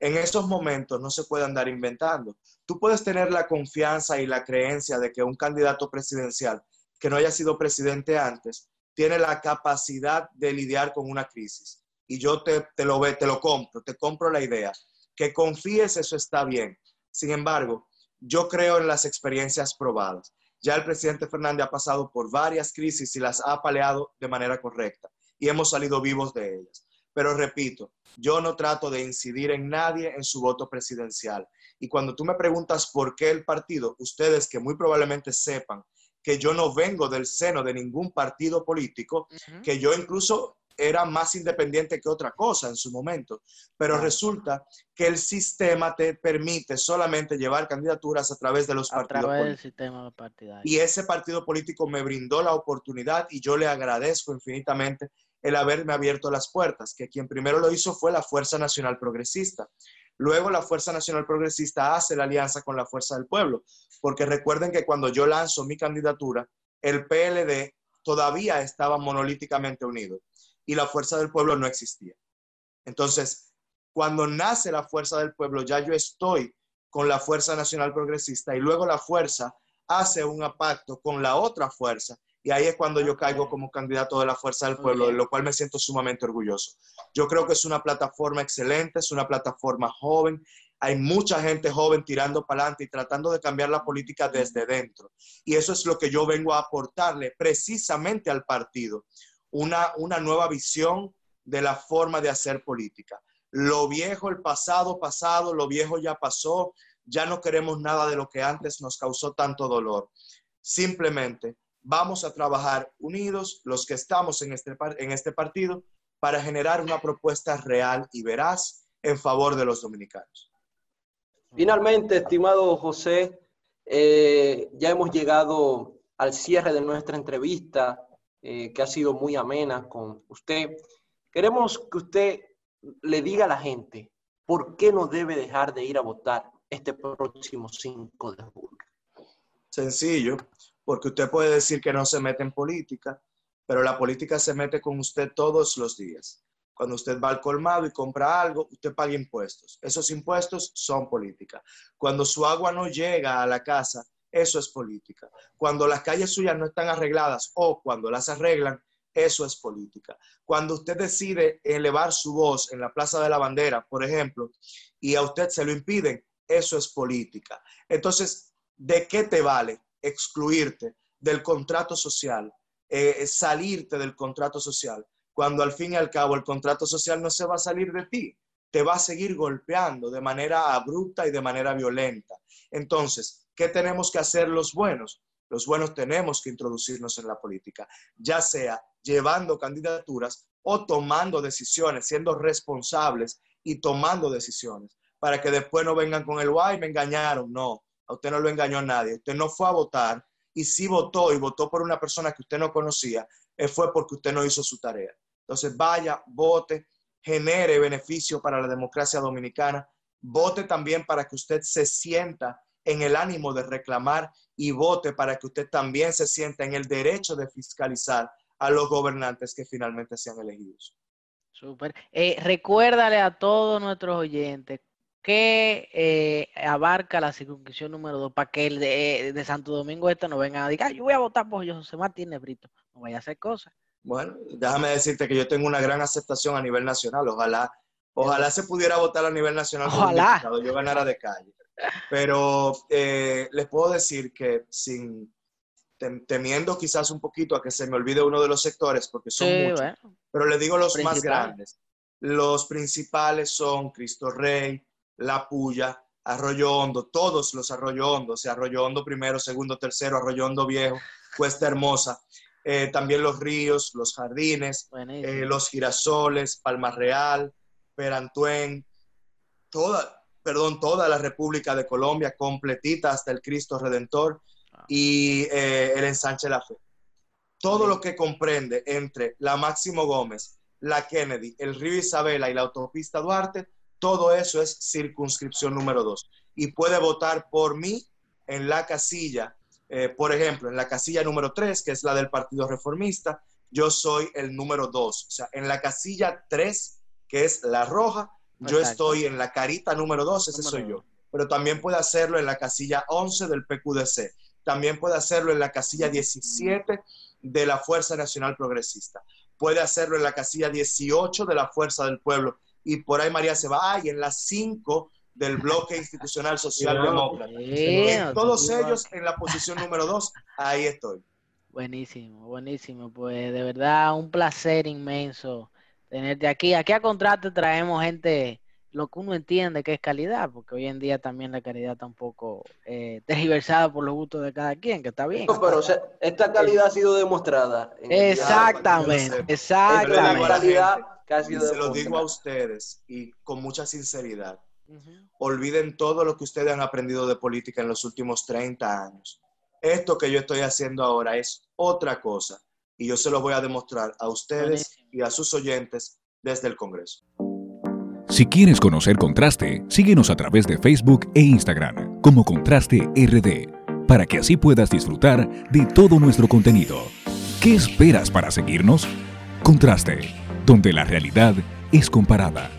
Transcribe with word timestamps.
En 0.00 0.16
esos 0.16 0.46
momentos 0.46 1.00
no 1.00 1.10
se 1.10 1.24
puede 1.24 1.44
andar 1.44 1.66
inventando. 1.66 2.36
Tú 2.66 2.78
puedes 2.78 3.02
tener 3.02 3.32
la 3.32 3.48
confianza 3.48 4.20
y 4.20 4.26
la 4.26 4.44
creencia 4.44 4.98
de 4.98 5.10
que 5.10 5.22
un 5.22 5.34
candidato 5.34 5.90
presidencial 5.90 6.62
que 6.98 7.10
no 7.10 7.16
haya 7.16 7.30
sido 7.30 7.58
presidente 7.58 8.18
antes, 8.18 8.68
tiene 8.94 9.18
la 9.18 9.40
capacidad 9.40 10.28
de 10.34 10.52
lidiar 10.52 10.92
con 10.92 11.10
una 11.10 11.24
crisis. 11.24 11.84
Y 12.06 12.18
yo 12.18 12.42
te, 12.42 12.66
lo, 12.84 13.00
te 13.16 13.26
lo 13.26 13.40
compro, 13.40 13.82
te 13.82 13.94
compro 13.96 14.30
la 14.30 14.42
idea. 14.42 14.72
Que 15.14 15.32
confíes, 15.32 15.96
eso 15.96 16.16
está 16.16 16.44
bien. 16.44 16.76
Sin 17.10 17.30
embargo, 17.30 17.88
yo 18.20 18.48
creo 18.48 18.78
en 18.78 18.86
las 18.86 19.04
experiencias 19.04 19.74
probadas. 19.74 20.34
Ya 20.60 20.74
el 20.74 20.84
presidente 20.84 21.28
Fernández 21.28 21.66
ha 21.66 21.70
pasado 21.70 22.10
por 22.10 22.30
varias 22.30 22.72
crisis 22.72 23.14
y 23.14 23.20
las 23.20 23.40
ha 23.44 23.62
paleado 23.62 24.14
de 24.18 24.28
manera 24.28 24.60
correcta 24.60 25.08
y 25.38 25.48
hemos 25.48 25.70
salido 25.70 26.00
vivos 26.00 26.34
de 26.34 26.56
ellas. 26.56 26.86
Pero 27.12 27.34
repito, 27.34 27.92
yo 28.16 28.40
no 28.40 28.56
trato 28.56 28.90
de 28.90 29.02
incidir 29.02 29.50
en 29.50 29.68
nadie 29.68 30.12
en 30.14 30.24
su 30.24 30.40
voto 30.40 30.68
presidencial. 30.68 31.46
Y 31.78 31.88
cuando 31.88 32.14
tú 32.14 32.24
me 32.24 32.34
preguntas 32.34 32.90
por 32.92 33.14
qué 33.14 33.30
el 33.30 33.44
partido, 33.44 33.96
ustedes 33.98 34.48
que 34.48 34.58
muy 34.58 34.76
probablemente 34.76 35.32
sepan 35.32 35.82
que 36.28 36.36
yo 36.36 36.52
no 36.52 36.74
vengo 36.74 37.08
del 37.08 37.24
seno 37.24 37.62
de 37.62 37.72
ningún 37.72 38.12
partido 38.12 38.62
político, 38.62 39.28
que 39.62 39.78
yo 39.78 39.94
incluso 39.94 40.58
era 40.76 41.06
más 41.06 41.34
independiente 41.36 41.98
que 41.98 42.08
otra 42.10 42.32
cosa 42.32 42.68
en 42.68 42.76
su 42.76 42.90
momento. 42.90 43.40
Pero 43.78 43.96
resulta 43.96 44.62
que 44.94 45.06
el 45.06 45.16
sistema 45.16 45.96
te 45.96 46.16
permite 46.16 46.76
solamente 46.76 47.38
llevar 47.38 47.66
candidaturas 47.66 48.30
a 48.30 48.36
través 48.36 48.66
de 48.66 48.74
los 48.74 48.92
a 48.92 48.96
partidos 48.96 49.24
través 49.24 49.44
del 49.46 49.56
sistema 49.56 50.10
partidario. 50.10 50.60
Y 50.70 50.76
ese 50.76 51.04
partido 51.04 51.46
político 51.46 51.88
me 51.88 52.02
brindó 52.02 52.42
la 52.42 52.52
oportunidad 52.52 53.26
y 53.30 53.40
yo 53.40 53.56
le 53.56 53.66
agradezco 53.66 54.34
infinitamente 54.34 55.08
el 55.40 55.56
haberme 55.56 55.94
abierto 55.94 56.30
las 56.30 56.52
puertas, 56.52 56.92
que 56.94 57.08
quien 57.08 57.26
primero 57.26 57.58
lo 57.58 57.72
hizo 57.72 57.94
fue 57.94 58.12
la 58.12 58.22
Fuerza 58.22 58.58
Nacional 58.58 58.98
Progresista. 58.98 59.66
Luego 60.18 60.50
la 60.50 60.62
Fuerza 60.62 60.92
Nacional 60.92 61.26
Progresista 61.26 61.94
hace 61.94 62.16
la 62.16 62.24
alianza 62.24 62.62
con 62.62 62.76
la 62.76 62.84
Fuerza 62.86 63.16
del 63.16 63.26
Pueblo, 63.26 63.62
porque 64.00 64.26
recuerden 64.26 64.72
que 64.72 64.84
cuando 64.84 65.08
yo 65.08 65.26
lanzo 65.26 65.64
mi 65.64 65.76
candidatura, 65.76 66.48
el 66.82 67.06
PLD 67.06 67.74
todavía 68.02 68.60
estaba 68.60 68.98
monolíticamente 68.98 69.86
unido 69.86 70.20
y 70.66 70.74
la 70.74 70.86
Fuerza 70.86 71.18
del 71.18 71.30
Pueblo 71.30 71.56
no 71.56 71.66
existía. 71.66 72.14
Entonces, 72.84 73.52
cuando 73.92 74.26
nace 74.26 74.72
la 74.72 74.82
Fuerza 74.82 75.18
del 75.18 75.34
Pueblo, 75.34 75.62
ya 75.62 75.80
yo 75.80 75.92
estoy 75.92 76.54
con 76.90 77.08
la 77.08 77.18
Fuerza 77.18 77.54
Nacional 77.54 77.92
Progresista 77.92 78.56
y 78.56 78.60
luego 78.60 78.86
la 78.86 78.98
Fuerza 78.98 79.54
hace 79.88 80.24
un 80.24 80.40
pacto 80.56 81.00
con 81.00 81.22
la 81.22 81.36
otra 81.36 81.70
fuerza 81.70 82.16
y 82.42 82.50
ahí 82.50 82.66
es 82.66 82.76
cuando 82.76 83.00
yo 83.00 83.16
caigo 83.16 83.48
como 83.48 83.70
candidato 83.70 84.20
de 84.20 84.26
la 84.26 84.34
Fuerza 84.34 84.66
del 84.66 84.78
Pueblo, 84.78 85.08
de 85.08 85.12
lo 85.12 85.28
cual 85.28 85.42
me 85.42 85.52
siento 85.52 85.78
sumamente 85.78 86.24
orgulloso. 86.24 86.72
Yo 87.12 87.26
creo 87.26 87.46
que 87.46 87.52
es 87.52 87.64
una 87.64 87.82
plataforma 87.82 88.42
excelente, 88.42 89.00
es 89.00 89.10
una 89.10 89.26
plataforma 89.26 89.90
joven. 89.90 90.44
Hay 90.80 90.96
mucha 90.96 91.42
gente 91.42 91.70
joven 91.70 92.04
tirando 92.04 92.46
para 92.46 92.62
adelante 92.62 92.84
y 92.84 92.88
tratando 92.88 93.32
de 93.32 93.40
cambiar 93.40 93.70
la 93.70 93.84
política 93.84 94.28
desde 94.28 94.64
dentro. 94.66 95.10
Y 95.44 95.56
eso 95.56 95.72
es 95.72 95.84
lo 95.84 95.98
que 95.98 96.10
yo 96.10 96.26
vengo 96.26 96.54
a 96.54 96.60
aportarle 96.60 97.34
precisamente 97.36 98.30
al 98.30 98.44
partido. 98.44 99.04
Una, 99.50 99.92
una 99.96 100.20
nueva 100.20 100.46
visión 100.48 101.12
de 101.44 101.62
la 101.62 101.74
forma 101.74 102.20
de 102.20 102.28
hacer 102.28 102.62
política. 102.62 103.20
Lo 103.50 103.88
viejo, 103.88 104.28
el 104.28 104.40
pasado, 104.40 105.00
pasado, 105.00 105.54
lo 105.54 105.66
viejo 105.66 105.98
ya 105.98 106.14
pasó. 106.14 106.74
Ya 107.04 107.26
no 107.26 107.40
queremos 107.40 107.80
nada 107.80 108.08
de 108.08 108.16
lo 108.16 108.28
que 108.28 108.42
antes 108.42 108.80
nos 108.80 108.96
causó 108.96 109.32
tanto 109.32 109.66
dolor. 109.66 110.10
Simplemente 110.60 111.56
vamos 111.82 112.24
a 112.24 112.32
trabajar 112.32 112.92
unidos 112.98 113.60
los 113.64 113.86
que 113.86 113.94
estamos 113.94 114.42
en 114.42 114.52
este, 114.52 114.76
en 114.98 115.12
este 115.12 115.32
partido 115.32 115.84
para 116.20 116.42
generar 116.42 116.80
una 116.80 117.00
propuesta 117.00 117.56
real 117.56 118.08
y 118.12 118.22
veraz 118.22 118.88
en 119.02 119.18
favor 119.18 119.56
de 119.56 119.64
los 119.64 119.82
dominicanos. 119.82 120.52
Finalmente, 121.54 122.18
estimado 122.18 122.76
José, 122.76 123.38
eh, 123.86 124.68
ya 124.74 124.90
hemos 124.90 125.10
llegado 125.10 126.00
al 126.18 126.32
cierre 126.32 126.72
de 126.72 126.80
nuestra 126.80 127.16
entrevista, 127.16 128.06
eh, 128.42 128.72
que 128.72 128.82
ha 128.82 128.86
sido 128.86 129.14
muy 129.14 129.36
amena 129.36 129.88
con 129.88 130.22
usted. 130.28 130.76
Queremos 131.32 131.78
que 131.90 131.98
usted 131.98 132.40
le 133.02 133.22
diga 133.22 133.46
a 133.46 133.48
la 133.48 133.58
gente 133.58 134.12
por 134.46 134.76
qué 134.76 134.92
no 134.92 135.06
debe 135.06 135.36
dejar 135.36 135.74
de 135.74 135.84
ir 135.84 135.98
a 135.98 136.02
votar 136.02 136.50
este 136.70 136.94
próximo 136.94 137.68
5 137.68 138.32
de 138.32 138.42
julio. 138.44 138.78
Sencillo, 139.70 140.36
porque 140.88 141.08
usted 141.08 141.28
puede 141.28 141.50
decir 141.50 141.82
que 141.82 141.92
no 141.92 142.06
se 142.06 142.18
mete 142.18 142.42
en 142.42 142.50
política, 142.50 143.22
pero 143.66 143.82
la 143.82 143.98
política 143.98 144.38
se 144.38 144.54
mete 144.54 144.80
con 144.80 144.98
usted 144.98 145.32
todos 145.36 145.76
los 145.76 145.98
días. 145.98 146.42
Cuando 146.72 146.94
usted 146.94 147.20
va 147.20 147.28
al 147.28 147.42
colmado 147.42 147.84
y 147.84 147.92
compra 147.92 148.40
algo, 148.40 148.66
usted 148.72 148.94
paga 148.94 149.12
impuestos. 149.12 149.78
Esos 149.82 150.10
impuestos 150.10 150.72
son 150.74 151.10
política. 151.10 151.62
Cuando 151.98 152.24
su 152.24 152.46
agua 152.46 152.72
no 152.72 152.88
llega 152.88 153.42
a 153.42 153.46
la 153.46 153.62
casa, 153.62 154.02
eso 154.32 154.58
es 154.58 154.70
política. 154.70 155.28
Cuando 155.58 155.86
las 155.86 156.00
calles 156.00 156.32
suyas 156.32 156.56
no 156.56 156.64
están 156.64 156.88
arregladas 156.88 157.52
o 157.56 157.82
cuando 157.82 158.10
las 158.10 158.30
arreglan, 158.30 158.82
eso 159.12 159.44
es 159.44 159.56
política. 159.56 160.16
Cuando 160.42 160.72
usted 160.72 160.96
decide 160.96 161.60
elevar 161.64 162.14
su 162.14 162.32
voz 162.32 162.72
en 162.72 162.80
la 162.80 162.94
Plaza 162.94 163.22
de 163.22 163.28
la 163.28 163.36
Bandera, 163.36 163.86
por 163.86 164.04
ejemplo, 164.04 164.52
y 164.98 165.16
a 165.16 165.20
usted 165.20 165.50
se 165.50 165.66
lo 165.66 165.72
impiden, 165.72 166.24
eso 166.46 166.78
es 166.78 166.88
política. 166.88 167.62
Entonces, 167.90 168.54
¿de 168.74 169.06
qué 169.06 169.24
te 169.24 169.42
vale 169.42 169.82
excluirte 170.02 170.96
del 171.18 171.42
contrato 171.42 171.96
social, 171.96 172.52
eh, 172.88 173.26
salirte 173.26 173.98
del 173.98 174.14
contrato 174.14 174.60
social, 174.60 175.04
cuando 175.32 175.62
al 175.62 175.72
fin 175.72 175.92
y 175.92 175.96
al 175.96 176.10
cabo 176.10 176.34
el 176.34 176.42
contrato 176.42 176.86
social 176.86 177.22
no 177.22 177.30
se 177.30 177.46
va 177.46 177.56
a 177.56 177.58
salir 177.58 177.92
de 177.92 178.06
ti, 178.06 178.38
te 178.70 178.82
va 178.82 178.94
a 178.94 178.98
seguir 178.98 179.34
golpeando 179.36 180.10
de 180.10 180.20
manera 180.20 180.74
abrupta 180.74 181.26
y 181.26 181.30
de 181.30 181.40
manera 181.40 181.74
violenta. 181.74 182.34
Entonces, 182.70 183.46
¿qué 183.54 183.68
tenemos 183.68 184.10
que 184.10 184.18
hacer 184.18 184.48
los 184.48 184.72
buenos? 184.72 185.22
Los 185.50 185.64
buenos 185.66 185.94
tenemos 185.94 186.42
que 186.42 186.50
introducirnos 186.50 187.16
en 187.18 187.26
la 187.26 187.40
política, 187.40 187.88
ya 188.16 188.40
sea 188.40 188.80
llevando 189.02 189.58
candidaturas 189.58 190.46
o 190.62 190.84
tomando 190.84 191.40
decisiones, 191.40 192.06
siendo 192.06 192.34
responsables 192.34 193.40
y 193.62 193.80
tomando 193.80 194.30
decisiones, 194.30 194.98
para 195.18 195.40
que 195.40 195.50
después 195.50 195.84
no 195.84 195.94
vengan 195.94 196.24
con 196.24 196.40
el 196.40 196.50
guay, 196.50 196.78
me 196.78 196.88
engañaron. 196.88 197.50
No, 197.50 197.84
a 198.08 198.14
usted 198.14 198.30
no 198.30 198.40
lo 198.40 198.48
engañó 198.48 198.82
nadie, 198.82 199.14
usted 199.14 199.34
no 199.34 199.48
fue 199.48 199.68
a 199.68 199.72
votar 199.72 200.24
y 200.54 200.64
si 200.64 200.88
votó 200.88 201.32
y 201.32 201.38
votó 201.38 201.70
por 201.70 201.82
una 201.82 202.00
persona 202.00 202.32
que 202.32 202.42
usted 202.42 202.58
no 202.58 202.72
conocía, 202.72 203.26
fue 203.72 203.92
porque 203.92 204.16
usted 204.16 204.32
no 204.32 204.44
hizo 204.44 204.62
su 204.62 204.78
tarea. 204.78 205.12
Entonces 205.42 205.76
vaya, 205.76 206.22
vote, 206.26 206.88
genere 207.22 207.78
beneficio 207.78 208.40
para 208.40 208.60
la 208.60 208.68
democracia 208.68 209.20
dominicana, 209.20 209.88
vote 210.20 210.64
también 210.64 211.04
para 211.04 211.26
que 211.26 211.36
usted 211.36 211.60
se 211.62 211.86
sienta 211.86 212.60
en 212.84 213.02
el 213.02 213.16
ánimo 213.16 213.52
de 213.52 213.62
reclamar 213.62 214.30
y 214.56 214.70
vote 214.70 215.12
para 215.12 215.36
que 215.36 215.46
usted 215.46 215.68
también 215.70 216.12
se 216.12 216.26
sienta 216.26 216.64
en 216.64 216.74
el 216.74 216.84
derecho 216.84 217.36
de 217.36 217.48
fiscalizar 217.48 218.30
a 218.58 218.70
los 218.70 218.88
gobernantes 218.88 219.54
que 219.54 219.64
finalmente 219.64 220.16
sean 220.16 220.40
elegidos. 220.40 220.96
Súper. 221.52 221.92
Eh, 222.12 222.36
recuérdale 222.42 223.18
a 223.18 223.36
todos 223.38 223.80
nuestros 223.80 224.16
oyentes 224.16 224.80
¿Qué 225.28 225.90
eh, 225.92 226.48
abarca 226.56 227.20
la 227.20 227.34
circunscripción 227.34 227.92
número 227.92 228.16
2 228.16 228.32
para 228.32 228.50
que 228.50 228.66
el 228.66 228.80
de, 228.80 229.44
Santo 229.44 229.72
Domingo 229.72 230.08
este 230.08 230.26
no 230.26 230.38
venga 230.38 230.64
a 230.64 230.68
decir, 230.70 230.96
yo 230.96 231.04
voy 231.04 231.12
a 231.12 231.18
votar 231.18 231.46
por 231.46 231.70
José 231.70 231.98
Martínez 231.98 232.40
Brito? 232.40 232.70
No 232.94 233.02
vaya 233.02 233.16
a 233.16 233.18
hacer 233.18 233.38
cosas. 233.38 233.74
Bueno, 234.02 234.38
déjame 234.56 234.88
decirte 234.88 235.28
que 235.28 235.36
yo 235.36 235.46
tengo 235.46 235.66
una 235.66 235.82
gran 235.82 236.00
aceptación 236.00 236.56
a 236.56 236.62
nivel 236.62 236.82
nacional. 236.82 237.28
Ojalá, 237.28 237.70
ojalá 238.14 238.50
se 238.50 238.62
pudiera 238.62 238.96
votar 238.96 239.26
a 239.26 239.30
nivel 239.30 239.54
nacional. 239.54 239.88
Ojalá. 239.88 240.42
yo 240.64 240.72
ganara 240.72 241.04
de 241.04 241.18
calle. 241.18 241.52
Pero 242.08 242.72
eh, 242.88 243.50
les 243.52 243.68
puedo 243.68 243.92
decir 243.92 244.32
que 244.32 244.64
sin 244.70 245.30
temiendo 246.26 246.78
quizás 246.78 247.10
un 247.10 247.20
poquito 247.20 247.54
a 247.54 247.60
que 247.60 247.70
se 247.70 247.86
me 247.86 247.96
olvide 247.96 248.22
uno 248.22 248.40
de 248.40 248.48
los 248.48 248.62
sectores, 248.62 249.08
porque 249.08 249.30
son 249.30 249.48
muchos, 249.64 249.82
pero 250.30 250.46
les 250.46 250.58
digo 250.58 250.78
los 250.78 250.96
más 251.04 251.20
grandes. 251.20 251.78
Los 252.20 252.64
principales 252.64 253.50
son 253.50 253.90
Cristo 253.90 254.30
Rey, 254.30 254.87
la 255.18 255.48
Puya, 255.48 256.02
Arroyo 256.24 256.72
Hondo, 256.72 257.06
todos 257.06 257.54
los 257.54 257.70
Arroyo 257.70 258.12
Hondo, 258.12 258.34
o 258.34 258.36
sea, 258.36 258.52
Arroyo 258.52 258.84
Hondo 258.84 259.04
primero, 259.04 259.38
segundo, 259.38 259.78
tercero, 259.78 260.16
Arroyo 260.16 260.46
Hondo 260.46 260.66
viejo, 260.66 260.98
Cuesta 261.36 261.66
Hermosa, 261.66 262.20
eh, 262.64 262.88
también 262.92 263.22
los 263.22 263.40
ríos, 263.40 263.92
los 263.94 264.14
jardines, 264.14 264.88
eh, 265.08 265.44
los 265.46 265.70
girasoles, 265.70 266.60
Palma 266.62 266.90
Real, 266.90 267.52
Perantuen, 267.94 268.84
toda, 269.70 270.22
perdón, 270.42 270.78
toda 270.80 271.08
la 271.08 271.18
República 271.18 271.74
de 271.74 271.86
Colombia 271.86 272.34
completita 272.36 273.10
hasta 273.10 273.32
el 273.32 273.40
Cristo 273.40 273.78
Redentor 273.78 274.42
ah. 274.74 274.84
y 274.86 275.42
eh, 275.50 275.94
el 275.96 276.04
Ensanche 276.04 276.48
La 276.48 276.60
Fe. 276.60 276.76
Todo 277.58 277.86
lo 277.86 278.00
que 278.00 278.14
comprende 278.14 278.84
entre 278.86 279.34
la 279.38 279.56
Máximo 279.56 280.06
Gómez, 280.06 280.58
la 280.80 281.08
Kennedy, 281.08 281.56
el 281.58 281.74
río 281.74 281.96
Isabela 281.96 282.50
y 282.50 282.54
la 282.54 282.60
autopista 282.60 283.20
Duarte, 283.20 283.68
todo 283.98 284.32
eso 284.32 284.62
es 284.62 284.78
circunscripción 284.80 285.74
número 285.74 286.02
dos. 286.02 286.30
Y 286.54 286.72
puede 286.72 286.98
votar 286.98 287.48
por 287.50 287.76
mí 287.76 288.06
en 288.46 288.68
la 288.68 288.86
casilla, 288.86 289.56
eh, 289.88 290.08
por 290.08 290.32
ejemplo, 290.32 290.68
en 290.68 290.76
la 290.76 290.88
casilla 290.88 291.22
número 291.22 291.52
tres, 291.52 291.82
que 291.82 291.92
es 291.92 292.02
la 292.02 292.14
del 292.14 292.30
Partido 292.30 292.66
Reformista, 292.66 293.42
yo 293.70 293.90
soy 293.90 294.30
el 294.34 294.54
número 294.54 294.88
dos. 294.88 295.26
O 295.28 295.30
sea, 295.30 295.48
en 295.52 295.68
la 295.68 295.80
casilla 295.80 296.44
tres, 296.48 297.00
que 297.28 297.44
es 297.44 297.62
la 297.62 297.84
roja, 297.84 298.30
yo 298.60 298.80
estoy 298.80 299.24
en 299.24 299.38
la 299.38 299.52
carita 299.52 299.94
número 299.94 300.24
dos, 300.24 300.48
ese 300.48 300.62
soy 300.62 300.88
yo. 300.88 301.04
Pero 301.30 301.46
también 301.46 301.80
puede 301.80 301.96
hacerlo 301.96 302.38
en 302.38 302.46
la 302.46 302.56
casilla 302.56 303.04
11 303.08 303.46
del 303.48 303.66
PQDC. 303.66 304.34
También 304.64 304.98
puede 304.98 305.16
hacerlo 305.16 305.52
en 305.52 305.58
la 305.58 305.70
casilla 305.70 306.08
17 306.08 307.00
de 307.42 307.66
la 307.66 307.78
Fuerza 307.78 308.16
Nacional 308.16 308.56
Progresista. 308.56 309.22
Puede 309.56 309.80
hacerlo 309.80 310.16
en 310.16 310.22
la 310.22 310.32
casilla 310.32 310.70
18 310.70 311.44
de 311.44 311.54
la 311.54 311.68
Fuerza 311.68 312.06
del 312.06 312.20
Pueblo 312.20 312.58
y 312.88 313.02
por 313.02 313.20
ahí 313.20 313.30
María 313.30 313.54
se 313.54 313.68
va, 313.68 314.00
y 314.02 314.08
en 314.08 314.18
las 314.18 314.44
cinco 314.44 315.10
del 315.34 315.58
bloque 315.58 315.98
institucional 315.98 316.58
socialdemócrata. 316.58 317.52
todos 318.34 318.70
ellos 318.70 319.04
en 319.12 319.24
la 319.24 319.36
posición 319.36 319.76
número 319.76 320.06
dos, 320.06 320.32
ahí 320.56 320.86
estoy. 320.86 321.22
Buenísimo, 321.68 322.46
buenísimo. 322.46 323.12
Pues 323.12 323.52
de 323.52 323.62
verdad 323.62 324.18
un 324.18 324.30
placer 324.30 324.86
inmenso 324.86 325.70
tenerte 326.08 326.48
aquí. 326.48 326.72
Aquí 326.72 326.92
a 326.92 327.00
contrato 327.02 327.52
traemos 327.52 328.02
gente, 328.02 328.62
lo 328.92 329.08
que 329.08 329.18
uno 329.18 329.34
entiende 329.34 329.82
que 329.82 329.94
es 329.94 330.00
calidad, 330.00 330.50
porque 330.50 330.74
hoy 330.74 330.86
en 330.86 330.98
día 330.98 331.18
también 331.18 331.52
la 331.52 331.60
calidad 331.60 331.92
está 331.92 332.06
un 332.06 332.14
poco 332.14 332.64
eh, 332.86 333.22
tergiversada 333.26 333.92
por 333.92 334.04
los 334.04 334.14
gustos 334.14 334.42
de 334.42 334.52
cada 334.52 334.76
quien, 334.76 335.02
que 335.02 335.10
está 335.10 335.26
bien. 335.26 335.46
pero 335.60 335.80
esta 336.20 336.52
calidad 336.52 336.86
ha 336.86 336.90
sido 336.90 337.14
demostrada. 337.14 337.94
Exactamente, 338.02 339.44
exactamente 339.48 341.08
se 341.28 341.76
lo 341.76 341.90
digo 341.90 342.18
a 342.18 342.24
ustedes 342.24 343.02
y 343.06 343.30
con 343.42 343.62
mucha 343.62 343.86
sinceridad. 343.86 344.58
Olviden 345.38 345.96
todo 345.96 346.24
lo 346.24 346.36
que 346.36 346.44
ustedes 346.44 346.72
han 346.72 346.80
aprendido 346.80 347.26
de 347.26 347.36
política 347.36 347.82
en 347.82 347.88
los 347.88 348.04
últimos 348.04 348.46
30 348.46 349.04
años. 349.04 349.42
Esto 349.82 350.16
que 350.16 350.30
yo 350.30 350.38
estoy 350.38 350.60
haciendo 350.60 351.04
ahora 351.04 351.36
es 351.36 351.68
otra 351.76 352.20
cosa 352.20 352.58
y 352.96 353.06
yo 353.06 353.16
se 353.16 353.30
lo 353.30 353.42
voy 353.42 353.52
a 353.52 353.60
demostrar 353.60 354.14
a 354.18 354.28
ustedes 354.28 354.96
y 355.12 355.20
a 355.20 355.30
sus 355.30 355.52
oyentes 355.52 356.18
desde 356.42 356.68
el 356.68 356.76
Congreso. 356.76 357.24
Si 358.28 358.44
quieres 358.44 358.78
conocer 358.78 359.16
Contraste, 359.16 359.82
síguenos 359.88 360.28
a 360.28 360.36
través 360.36 360.66
de 360.66 360.76
Facebook 360.76 361.30
e 361.34 361.40
Instagram 361.40 362.20
como 362.20 362.44
Contraste 362.44 363.08
RD, 363.16 364.06
para 364.06 364.26
que 364.26 364.38
así 364.38 364.56
puedas 364.56 364.90
disfrutar 364.90 365.48
de 365.70 365.86
todo 365.86 366.20
nuestro 366.20 366.46
contenido. 366.46 366.98
¿Qué 367.60 367.74
esperas 367.74 368.30
para 368.30 368.50
seguirnos? 368.50 369.08
Contraste 369.62 370.18
donde 370.66 370.92
la 370.92 371.04
realidad 371.04 371.54
es 371.90 372.10
comparada. 372.10 372.70